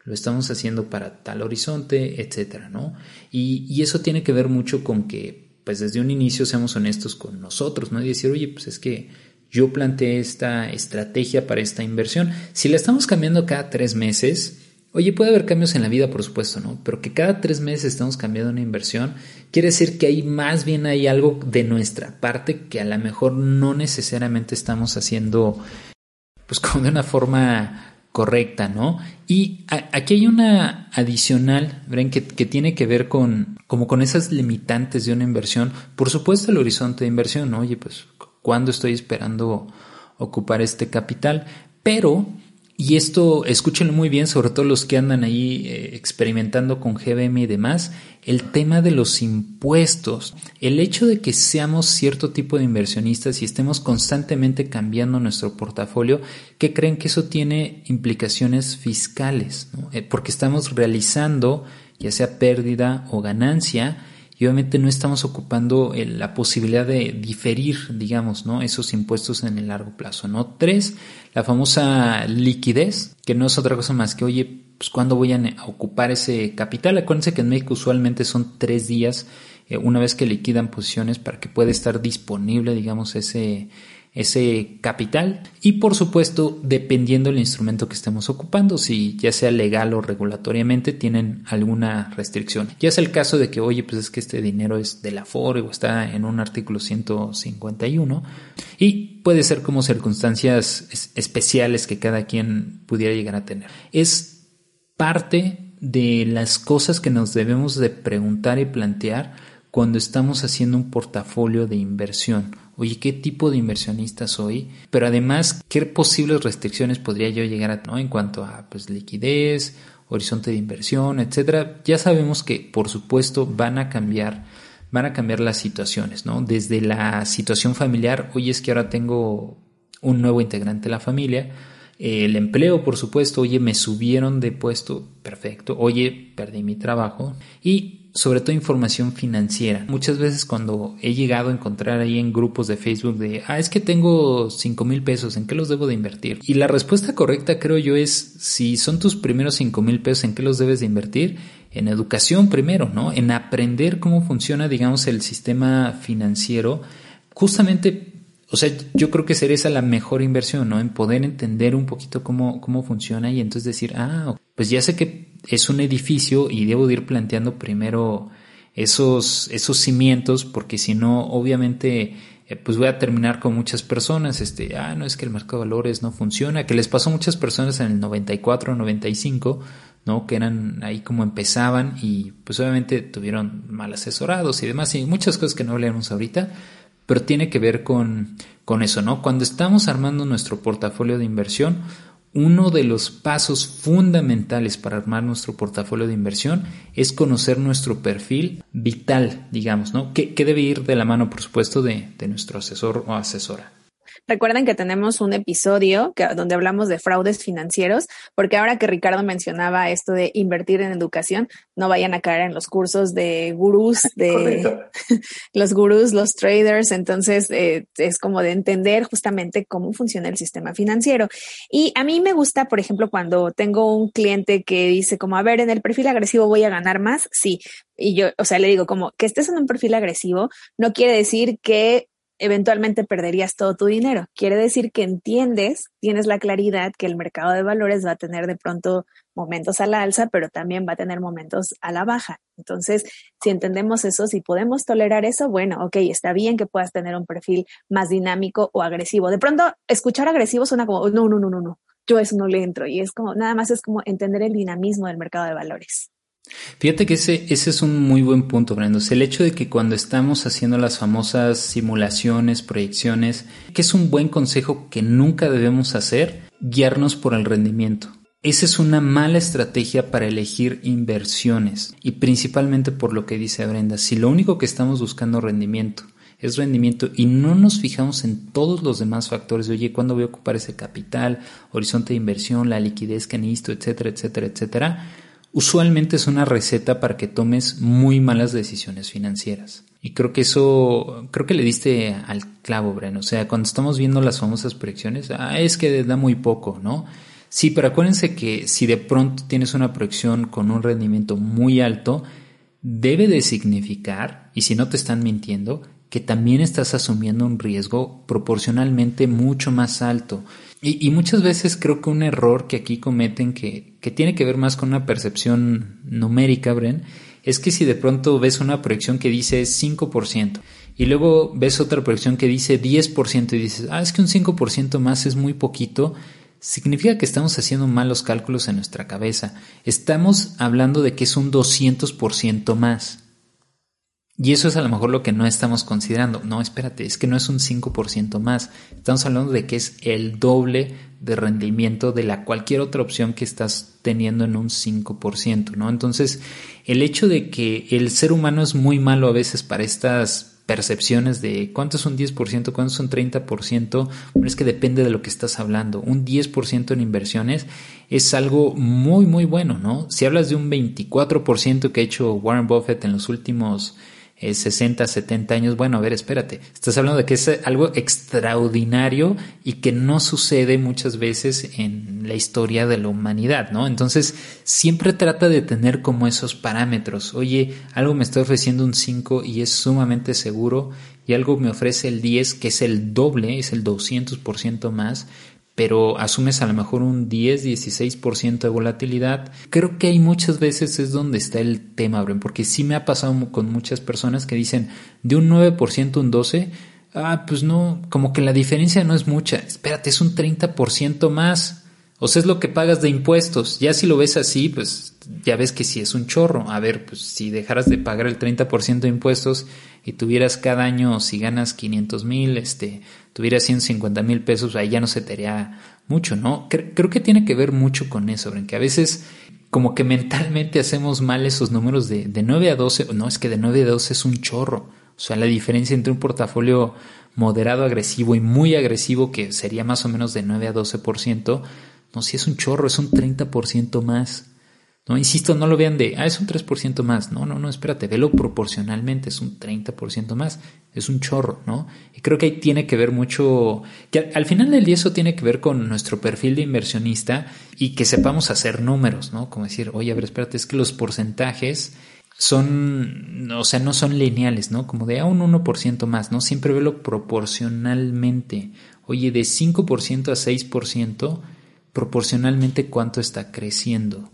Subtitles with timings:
[0.06, 2.94] lo estamos haciendo para tal horizonte, etcétera, ¿no?
[3.32, 7.16] Y, y, eso tiene que ver mucho con que, pues desde un inicio seamos honestos
[7.16, 8.00] con nosotros, ¿no?
[8.00, 9.10] Y decir, oye, pues es que
[9.50, 12.30] yo planteé esta estrategia para esta inversión.
[12.54, 14.60] Si la estamos cambiando cada tres meses,
[14.92, 16.80] oye, puede haber cambios en la vida, por supuesto, ¿no?
[16.84, 19.16] Pero que cada tres meses estamos cambiando una inversión,
[19.50, 23.34] quiere decir que ahí más bien hay algo de nuestra parte que a lo mejor
[23.34, 25.58] no necesariamente estamos haciendo,
[26.52, 29.00] pues como de una forma correcta, ¿no?
[29.26, 32.10] Y aquí hay una adicional, ¿ven?
[32.10, 35.72] Que, que, tiene que ver con, como con esas limitantes de una inversión.
[35.96, 37.60] Por supuesto, el horizonte de inversión, ¿no?
[37.60, 38.06] Oye, pues,
[38.42, 39.68] ¿cuándo estoy esperando
[40.18, 41.46] ocupar este capital?
[41.84, 42.26] Pero
[42.84, 47.38] y esto, escúchenlo muy bien, sobre todo los que andan ahí eh, experimentando con GBM
[47.38, 47.92] y demás,
[48.24, 53.46] el tema de los impuestos, el hecho de que seamos cierto tipo de inversionistas y
[53.46, 56.22] estemos constantemente cambiando nuestro portafolio,
[56.58, 61.66] que creen que eso tiene implicaciones fiscales, eh, porque estamos realizando
[62.00, 64.04] ya sea pérdida o ganancia,
[64.42, 68.64] y obviamente no estamos ocupando la posibilidad de diferir, digamos, ¿no?
[68.64, 70.28] esos impuestos en el largo plazo.
[70.28, 70.56] ¿no?
[70.58, 70.96] Tres,
[71.36, 75.56] la famosa liquidez, que no es otra cosa más que, oye, pues cuándo voy a
[75.68, 76.98] ocupar ese capital.
[76.98, 79.28] Acuérdense que en México usualmente son tres días
[79.70, 83.70] eh, una vez que liquidan posiciones para que pueda estar disponible, digamos, ese,
[84.14, 85.44] ese capital.
[85.62, 90.92] Y por supuesto dependiendo del instrumento que estemos ocupando si ya sea legal o regulatoriamente
[90.94, 92.70] tienen alguna restricción.
[92.80, 95.26] Ya es el caso de que oye pues es que este dinero es de la
[95.26, 98.24] FORE o está en un artículo 151
[98.78, 103.70] y puede ser como circunstancias especiales que cada quien pudiera llegar a tener.
[103.94, 104.50] Es
[104.98, 109.36] parte de las cosas que nos debemos de preguntar y plantear
[109.72, 114.70] cuando estamos haciendo un portafolio de inversión oye, ¿qué tipo de inversionista soy?
[114.90, 119.78] Pero además, ¿qué posibles restricciones podría yo llegar a tener en cuanto a pues, liquidez,
[120.10, 121.82] horizonte de inversión, etcétera?
[121.86, 124.46] Ya sabemos que, por supuesto, van a cambiar
[124.90, 126.42] van a cambiar las situaciones, ¿no?
[126.42, 129.58] Desde la situación familiar, oye, es que ahora tengo
[130.02, 131.52] un nuevo integrante de la familia,
[131.98, 138.01] el empleo, por supuesto, oye, me subieron de puesto, perfecto, oye, perdí mi trabajo y
[138.14, 139.86] sobre todo información financiera.
[139.88, 143.70] Muchas veces cuando he llegado a encontrar ahí en grupos de Facebook de, ah, es
[143.70, 146.40] que tengo 5 mil pesos, ¿en qué los debo de invertir?
[146.44, 150.36] Y la respuesta correcta creo yo es, si son tus primeros 5 mil pesos, ¿en
[150.36, 151.38] qué los debes de invertir?
[151.72, 153.14] En educación primero, ¿no?
[153.14, 156.82] En aprender cómo funciona, digamos, el sistema financiero.
[157.34, 158.12] Justamente
[158.54, 160.82] o sea, yo creo que sería esa la mejor inversión, ¿no?
[160.82, 164.96] En poder entender un poquito cómo, cómo funciona y entonces decir, ah, pues ya sé
[164.96, 168.30] que es un edificio y debo de ir planteando primero
[168.76, 172.16] esos, esos cimientos, porque si no, obviamente,
[172.48, 175.64] eh, pues voy a terminar con muchas personas, este, ah, no es que el mercado
[175.64, 179.62] de valores no funciona, que les pasó a muchas personas en el 94, 95,
[180.06, 180.28] ¿no?
[180.28, 185.40] Que eran ahí como empezaban y pues obviamente tuvieron mal asesorados y demás y muchas
[185.40, 186.52] cosas que no hablamos ahorita
[187.12, 189.22] pero tiene que ver con, con eso, ¿no?
[189.22, 191.80] Cuando estamos armando nuestro portafolio de inversión,
[192.34, 196.64] uno de los pasos fundamentales para armar nuestro portafolio de inversión
[196.94, 200.14] es conocer nuestro perfil vital, digamos, ¿no?
[200.14, 203.81] Que, que debe ir de la mano, por supuesto, de, de nuestro asesor o asesora.
[204.28, 209.24] Recuerden que tenemos un episodio que, donde hablamos de fraudes financieros, porque ahora que Ricardo
[209.24, 214.04] mencionaba esto de invertir en educación, no vayan a caer en los cursos de gurús,
[214.16, 214.80] de
[215.54, 216.92] los gurús, los traders.
[216.92, 221.28] Entonces, eh, es como de entender justamente cómo funciona el sistema financiero.
[221.70, 225.44] Y a mí me gusta, por ejemplo, cuando tengo un cliente que dice como, a
[225.44, 227.28] ver, en el perfil agresivo voy a ganar más.
[227.32, 227.60] Sí.
[227.98, 231.16] Y yo, o sea, le digo como que estés en un perfil agresivo no quiere
[231.16, 232.08] decir que
[232.42, 234.26] eventualmente perderías todo tu dinero.
[234.36, 238.48] Quiere decir que entiendes, tienes la claridad que el mercado de valores va a tener
[238.48, 242.40] de pronto momentos a la alza, pero también va a tener momentos a la baja.
[242.58, 243.04] Entonces,
[243.42, 247.26] si entendemos eso, si podemos tolerar eso, bueno, ok, está bien que puedas tener un
[247.26, 249.30] perfil más dinámico o agresivo.
[249.30, 252.64] De pronto, escuchar agresivo suena como, no, no, no, no, no, yo eso no le
[252.64, 252.88] entro.
[252.88, 256.12] Y es como, nada más es como entender el dinamismo del mercado de valores.
[256.80, 259.00] Fíjate que ese, ese es un muy buen punto, Brendo.
[259.10, 264.30] el hecho de que cuando estamos haciendo las famosas simulaciones, proyecciones, que es un buen
[264.30, 268.10] consejo que nunca debemos hacer, guiarnos por el rendimiento.
[268.44, 274.00] Esa es una mala estrategia para elegir inversiones y principalmente por lo que dice Brenda.
[274.00, 276.04] Si lo único que estamos buscando rendimiento
[276.40, 280.24] es rendimiento y no nos fijamos en todos los demás factores de, oye, ¿cuándo voy
[280.24, 281.42] a ocupar ese capital?
[281.72, 285.08] Horizonte de inversión, la liquidez que necesito, etcétera, etcétera, etcétera
[285.54, 289.84] usualmente es una receta para que tomes muy malas decisiones financieras.
[290.02, 293.18] Y creo que eso, creo que le diste al clavo, Bren.
[293.18, 297.06] O sea, cuando estamos viendo las famosas proyecciones, ah, es que da muy poco, ¿no?
[297.50, 302.24] Sí, pero acuérdense que si de pronto tienes una proyección con un rendimiento muy alto,
[302.82, 308.26] debe de significar, y si no te están mintiendo, que también estás asumiendo un riesgo
[308.26, 310.44] proporcionalmente mucho más alto.
[310.84, 314.58] Y, muchas veces creo que un error que aquí cometen, que, que tiene que ver
[314.58, 317.04] más con una percepción numérica, Bren,
[317.44, 320.60] es que si de pronto ves una proyección que dice 5%
[320.98, 324.98] y luego ves otra proyección que dice 10% y dices, ah, es que un 5%
[324.98, 326.16] más es muy poquito,
[326.60, 329.54] significa que estamos haciendo malos cálculos en nuestra cabeza.
[329.84, 333.24] Estamos hablando de que es un 200% más.
[334.44, 336.42] Y eso es a lo mejor lo que no estamos considerando.
[336.44, 338.72] No, espérate, es que no es un 5% más.
[338.96, 343.44] Estamos hablando de que es el doble de rendimiento de la cualquier otra opción que
[343.44, 345.90] estás teniendo en un 5%, ¿no?
[345.90, 346.42] Entonces,
[346.86, 351.42] el hecho de que el ser humano es muy malo a veces para estas percepciones
[351.42, 355.22] de cuánto es un 10%, cuánto es un 30%, pero es que depende de lo
[355.22, 356.02] que estás hablando.
[356.02, 357.68] Un 10% en inversiones
[358.10, 360.10] es algo muy, muy bueno, ¿no?
[360.10, 363.98] Si hablas de un 24% que ha hecho Warren Buffett en los últimos
[364.42, 369.74] 60, 70 años, bueno, a ver, espérate, estás hablando de que es algo extraordinario y
[369.74, 373.86] que no sucede muchas veces en la historia de la humanidad, ¿no?
[373.86, 377.36] Entonces, siempre trata de tener como esos parámetros.
[377.36, 380.92] Oye, algo me está ofreciendo un 5 y es sumamente seguro
[381.28, 385.28] y algo me ofrece el 10 que es el doble, es el 200% más
[385.76, 389.52] pero asumes a lo mejor un 10, 16% de volatilidad.
[389.70, 393.06] Creo que hay muchas veces es donde está el tema, Bren, porque sí me ha
[393.06, 394.90] pasado con muchas personas que dicen
[395.24, 396.72] de un 9% un 12,
[397.14, 399.58] ah, pues no, como que la diferencia no es mucha.
[399.58, 401.81] Espérate, es un 30% más.
[402.24, 403.80] O sea, es lo que pagas de impuestos.
[403.80, 406.70] Ya si lo ves así, pues ya ves que sí es un chorro.
[406.70, 409.66] A ver, pues si dejaras de pagar el 30% de impuestos
[410.06, 413.02] y tuvieras cada año, si ganas 500 mil, este,
[413.34, 416.68] tuvieras 150 mil pesos, ahí ya no se te haría mucho, ¿no?
[416.70, 419.26] Creo, que tiene que ver mucho con eso, en que a veces
[419.72, 423.50] como que mentalmente hacemos mal esos números de, de 9 a 12, no, es que
[423.50, 424.92] de 9 a 12 es un chorro.
[425.18, 426.94] O sea, la diferencia entre un portafolio
[427.36, 431.64] moderado agresivo y muy agresivo, que sería más o menos de 9 a 12%,
[432.14, 434.48] no, si es un chorro, es un 30% más.
[435.08, 437.32] No, insisto, no lo vean de, ah, es un 3% más.
[437.32, 440.60] No, no, no, espérate, velo proporcionalmente, es un 30% más.
[440.94, 441.88] Es un chorro, ¿no?
[442.16, 445.36] Y creo que ahí tiene que ver mucho, que al, final del día eso tiene
[445.36, 447.48] que ver con nuestro perfil de inversionista
[447.78, 449.50] y que sepamos hacer números, ¿no?
[449.50, 451.94] Como decir, oye, a ver, espérate, es que los porcentajes
[452.38, 454.86] son, o sea, no son lineales, ¿no?
[454.86, 456.42] Como de a un 1% más, ¿no?
[456.42, 458.72] Siempre velo proporcionalmente.
[459.08, 461.42] Oye, de 5% a 6%,
[461.94, 464.32] proporcionalmente cuánto está creciendo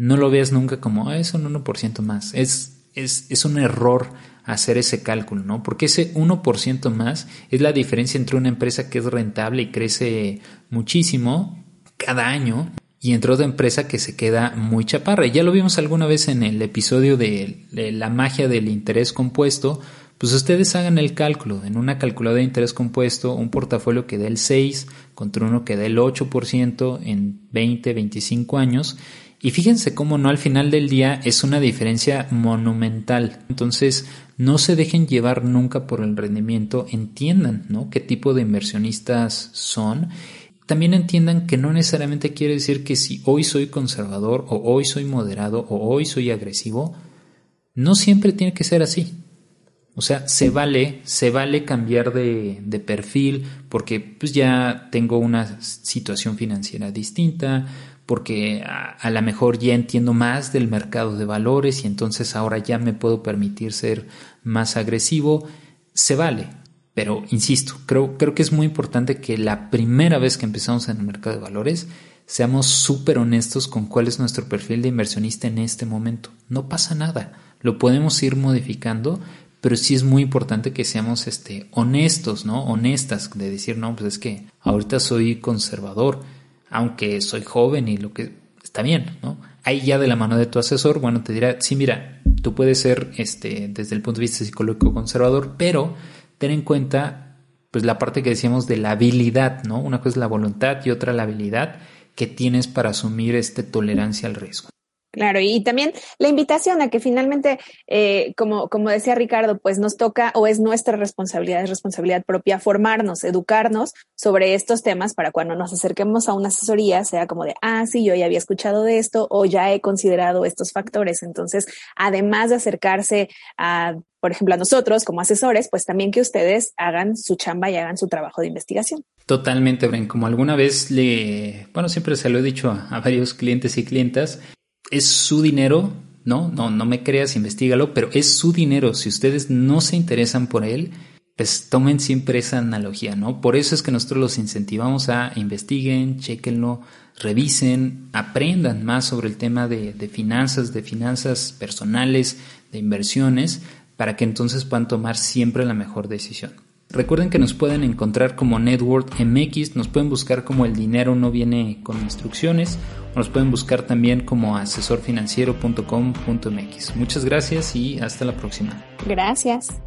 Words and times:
no 0.00 0.16
lo 0.16 0.30
veas 0.30 0.50
nunca 0.50 0.80
como, 0.80 1.10
ah, 1.10 1.18
es 1.18 1.34
un 1.34 1.44
1% 1.44 2.00
más. 2.00 2.32
Es, 2.32 2.86
es, 2.94 3.26
es 3.28 3.44
un 3.44 3.58
error 3.58 4.06
hacer 4.44 4.78
ese 4.78 5.02
cálculo, 5.02 5.42
¿no? 5.44 5.62
Porque 5.62 5.86
ese 5.86 6.14
1% 6.14 6.90
más 6.90 7.28
es 7.50 7.60
la 7.60 7.72
diferencia 7.72 8.16
entre 8.16 8.38
una 8.38 8.48
empresa 8.48 8.88
que 8.88 9.00
es 9.00 9.04
rentable 9.04 9.60
y 9.60 9.70
crece 9.70 10.40
muchísimo 10.70 11.62
cada 11.98 12.28
año 12.28 12.72
y 12.98 13.12
entre 13.12 13.30
otra 13.30 13.44
empresa 13.44 13.88
que 13.88 13.98
se 13.98 14.16
queda 14.16 14.54
muy 14.56 14.86
chaparra. 14.86 15.26
Ya 15.26 15.42
lo 15.42 15.52
vimos 15.52 15.76
alguna 15.76 16.06
vez 16.06 16.28
en 16.28 16.44
el 16.44 16.62
episodio 16.62 17.18
de, 17.18 17.66
de 17.70 17.92
la 17.92 18.08
magia 18.08 18.48
del 18.48 18.68
interés 18.68 19.12
compuesto, 19.12 19.82
pues 20.20 20.34
ustedes 20.34 20.76
hagan 20.76 20.98
el 20.98 21.14
cálculo. 21.14 21.64
En 21.64 21.78
una 21.78 21.96
calculadora 21.96 22.40
de 22.40 22.44
interés 22.44 22.74
compuesto, 22.74 23.34
un 23.34 23.48
portafolio 23.48 24.06
que 24.06 24.18
dé 24.18 24.26
el 24.26 24.36
6 24.36 24.86
contra 25.14 25.46
uno 25.46 25.64
que 25.64 25.78
dé 25.78 25.86
el 25.86 25.96
8% 25.96 27.00
en 27.02 27.40
20, 27.52 27.94
25 27.94 28.58
años 28.58 28.98
y 29.40 29.50
fíjense 29.52 29.94
cómo 29.94 30.18
no 30.18 30.28
al 30.28 30.36
final 30.36 30.70
del 30.70 30.90
día 30.90 31.22
es 31.24 31.42
una 31.42 31.58
diferencia 31.58 32.28
monumental. 32.30 33.38
Entonces, 33.48 34.04
no 34.36 34.58
se 34.58 34.76
dejen 34.76 35.06
llevar 35.06 35.42
nunca 35.42 35.86
por 35.86 36.02
el 36.02 36.14
rendimiento, 36.14 36.84
entiendan 36.90 37.64
¿no? 37.70 37.88
qué 37.88 38.00
tipo 38.00 38.34
de 38.34 38.42
inversionistas 38.42 39.48
son. 39.54 40.10
También 40.66 40.92
entiendan 40.92 41.46
que 41.46 41.56
no 41.56 41.72
necesariamente 41.72 42.34
quiere 42.34 42.52
decir 42.52 42.84
que 42.84 42.94
si 42.94 43.22
hoy 43.24 43.42
soy 43.42 43.68
conservador 43.68 44.44
o 44.50 44.60
hoy 44.70 44.84
soy 44.84 45.06
moderado 45.06 45.64
o 45.70 45.88
hoy 45.88 46.04
soy 46.04 46.30
agresivo, 46.30 46.94
no 47.74 47.94
siempre 47.94 48.34
tiene 48.34 48.52
que 48.52 48.64
ser 48.64 48.82
así. 48.82 49.14
O 49.96 50.02
sea, 50.02 50.28
se 50.28 50.50
vale, 50.50 51.00
se 51.04 51.30
vale 51.30 51.64
cambiar 51.64 52.12
de, 52.12 52.60
de 52.62 52.78
perfil 52.80 53.44
porque 53.68 54.00
pues 54.00 54.32
ya 54.32 54.88
tengo 54.90 55.18
una 55.18 55.60
situación 55.60 56.36
financiera 56.36 56.90
distinta, 56.90 57.66
porque 58.10 58.64
a, 58.66 59.08
lo 59.08 59.22
mejor 59.22 59.60
ya 59.60 59.72
entiendo 59.72 60.12
más 60.14 60.52
del 60.52 60.66
mercado 60.66 61.16
de 61.16 61.24
valores 61.24 61.84
y 61.84 61.86
entonces 61.86 62.34
ahora 62.34 62.58
ya 62.58 62.76
me 62.76 62.92
puedo 62.92 63.22
permitir 63.22 63.72
ser 63.72 64.08
más 64.42 64.76
agresivo, 64.76 65.46
se 65.94 66.16
vale. 66.16 66.48
Pero 66.92 67.22
insisto, 67.30 67.74
creo, 67.86 68.18
creo 68.18 68.34
que 68.34 68.42
es 68.42 68.50
muy 68.50 68.66
importante 68.66 69.20
que 69.20 69.38
la 69.38 69.70
primera 69.70 70.18
vez 70.18 70.38
que 70.38 70.44
empezamos 70.44 70.88
en 70.88 70.96
el 70.96 71.04
mercado 71.04 71.36
de 71.36 71.42
valores 71.42 71.86
seamos 72.26 72.66
súper 72.66 73.18
honestos 73.18 73.68
con 73.68 73.86
cuál 73.86 74.08
es 74.08 74.18
nuestro 74.18 74.48
perfil 74.48 74.82
de 74.82 74.88
inversionista 74.88 75.46
en 75.46 75.58
este 75.58 75.86
momento. 75.86 76.30
No 76.48 76.68
pasa 76.68 76.96
nada, 76.96 77.32
lo 77.60 77.78
podemos 77.78 78.20
ir 78.24 78.34
modificando, 78.34 79.20
pero 79.60 79.76
sí 79.76 79.94
es 79.94 80.04
muy 80.04 80.22
importante 80.22 80.72
que 80.72 80.84
seamos 80.84 81.26
este, 81.26 81.68
honestos, 81.72 82.46
¿no? 82.46 82.64
Honestas, 82.64 83.30
de 83.34 83.50
decir, 83.50 83.76
no, 83.76 83.94
pues 83.94 84.14
es 84.14 84.18
que 84.18 84.46
ahorita 84.60 85.00
soy 85.00 85.36
conservador, 85.36 86.20
aunque 86.70 87.20
soy 87.20 87.42
joven 87.42 87.88
y 87.88 87.96
lo 87.96 88.12
que 88.12 88.34
está 88.62 88.82
bien, 88.82 89.18
¿no? 89.22 89.38
Ahí 89.62 89.82
ya 89.82 89.98
de 89.98 90.06
la 90.06 90.16
mano 90.16 90.38
de 90.38 90.46
tu 90.46 90.58
asesor, 90.58 91.00
bueno, 91.00 91.22
te 91.22 91.34
dirá, 91.34 91.60
sí, 91.60 91.76
mira, 91.76 92.22
tú 92.42 92.54
puedes 92.54 92.78
ser, 92.78 93.12
este, 93.18 93.68
desde 93.68 93.94
el 93.94 94.02
punto 94.02 94.20
de 94.20 94.22
vista 94.22 94.44
psicológico 94.44 94.94
conservador, 94.94 95.56
pero 95.58 95.94
ten 96.38 96.50
en 96.50 96.62
cuenta, 96.62 97.36
pues 97.70 97.84
la 97.84 97.98
parte 97.98 98.22
que 98.22 98.30
decíamos 98.30 98.66
de 98.66 98.78
la 98.78 98.92
habilidad, 98.92 99.64
¿no? 99.64 99.78
Una 99.78 99.98
cosa 99.98 100.10
es 100.10 100.16
la 100.16 100.26
voluntad 100.26 100.78
y 100.86 100.90
otra 100.90 101.12
la 101.12 101.24
habilidad 101.24 101.80
que 102.14 102.26
tienes 102.26 102.66
para 102.66 102.90
asumir 102.90 103.34
este 103.34 103.62
tolerancia 103.62 104.28
al 104.28 104.34
riesgo. 104.34 104.69
Claro, 105.12 105.40
y 105.40 105.62
también 105.64 105.92
la 106.18 106.28
invitación 106.28 106.82
a 106.82 106.88
que 106.88 107.00
finalmente, 107.00 107.58
eh, 107.88 108.32
como, 108.36 108.68
como 108.68 108.90
decía 108.90 109.16
Ricardo, 109.16 109.58
pues 109.58 109.80
nos 109.80 109.96
toca 109.96 110.30
o 110.36 110.46
es 110.46 110.60
nuestra 110.60 110.96
responsabilidad, 110.96 111.64
es 111.64 111.68
responsabilidad 111.68 112.24
propia 112.24 112.60
formarnos, 112.60 113.24
educarnos 113.24 113.92
sobre 114.14 114.54
estos 114.54 114.82
temas 114.82 115.14
para 115.14 115.32
cuando 115.32 115.56
nos 115.56 115.72
acerquemos 115.72 116.28
a 116.28 116.34
una 116.34 116.48
asesoría 116.48 117.04
sea 117.04 117.26
como 117.26 117.44
de, 117.44 117.54
ah, 117.60 117.86
sí, 117.86 118.04
yo 118.04 118.14
ya 118.14 118.26
había 118.26 118.38
escuchado 118.38 118.84
de 118.84 118.98
esto 118.98 119.26
o 119.30 119.44
ya 119.44 119.72
he 119.72 119.80
considerado 119.80 120.44
estos 120.44 120.72
factores. 120.72 121.22
Entonces, 121.22 121.66
además 121.96 122.50
de 122.50 122.56
acercarse 122.56 123.28
a, 123.58 123.94
por 124.20 124.30
ejemplo, 124.30 124.54
a 124.54 124.58
nosotros 124.58 125.04
como 125.04 125.20
asesores, 125.20 125.68
pues 125.70 125.84
también 125.84 126.12
que 126.12 126.20
ustedes 126.20 126.72
hagan 126.76 127.16
su 127.16 127.34
chamba 127.34 127.68
y 127.70 127.76
hagan 127.76 127.96
su 127.96 128.06
trabajo 128.06 128.42
de 128.42 128.48
investigación. 128.48 129.04
Totalmente, 129.26 129.88
Bren. 129.88 130.06
Como 130.06 130.26
alguna 130.26 130.56
vez 130.56 130.90
le, 130.90 131.66
bueno, 131.72 131.88
siempre 131.88 132.16
se 132.16 132.28
lo 132.28 132.38
he 132.38 132.42
dicho 132.42 132.70
a, 132.70 132.88
a 132.90 133.00
varios 133.00 133.34
clientes 133.34 133.76
y 133.76 133.84
clientas, 133.84 134.40
es 134.90 135.06
su 135.06 135.42
dinero, 135.42 135.92
¿no? 136.24 136.48
No, 136.48 136.70
no 136.70 136.84
me 136.84 137.02
creas, 137.02 137.36
investigalo, 137.36 137.94
pero 137.94 138.10
es 138.12 138.34
su 138.34 138.52
dinero. 138.52 138.94
Si 138.94 139.08
ustedes 139.08 139.50
no 139.50 139.80
se 139.80 139.96
interesan 139.96 140.46
por 140.46 140.64
él, 140.64 140.92
pues 141.36 141.68
tomen 141.70 142.00
siempre 142.00 142.38
esa 142.38 142.58
analogía, 142.58 143.16
¿no? 143.16 143.40
Por 143.40 143.56
eso 143.56 143.74
es 143.74 143.82
que 143.82 143.92
nosotros 143.92 144.20
los 144.20 144.38
incentivamos 144.38 145.08
a 145.08 145.32
investiguen, 145.36 146.20
chequenlo, 146.20 146.82
revisen, 147.18 148.08
aprendan 148.12 148.84
más 148.84 149.06
sobre 149.06 149.28
el 149.28 149.36
tema 149.36 149.66
de, 149.66 149.94
de 149.94 150.08
finanzas, 150.08 150.72
de 150.72 150.82
finanzas 150.82 151.54
personales, 151.58 152.36
de 152.72 152.78
inversiones, 152.78 153.62
para 153.96 154.16
que 154.16 154.24
entonces 154.24 154.64
puedan 154.64 154.88
tomar 154.88 155.16
siempre 155.16 155.64
la 155.64 155.74
mejor 155.74 156.08
decisión. 156.08 156.52
Recuerden 156.92 157.30
que 157.30 157.38
nos 157.38 157.54
pueden 157.54 157.84
encontrar 157.84 158.34
como 158.34 158.58
Network 158.58 159.14
MX, 159.20 159.76
nos 159.76 159.86
pueden 159.86 160.10
buscar 160.10 160.42
como 160.42 160.66
el 160.66 160.74
dinero 160.74 161.14
no 161.14 161.30
viene 161.30 161.78
con 161.84 162.00
instrucciones, 162.00 162.80
o 163.14 163.18
nos 163.18 163.28
pueden 163.28 163.52
buscar 163.52 163.82
también 163.82 164.18
como 164.20 164.56
asesorfinanciero.com.mx. 164.56 166.96
Muchas 166.96 167.24
gracias 167.24 167.76
y 167.76 168.00
hasta 168.00 168.24
la 168.24 168.32
próxima. 168.32 168.82
Gracias. 169.06 169.80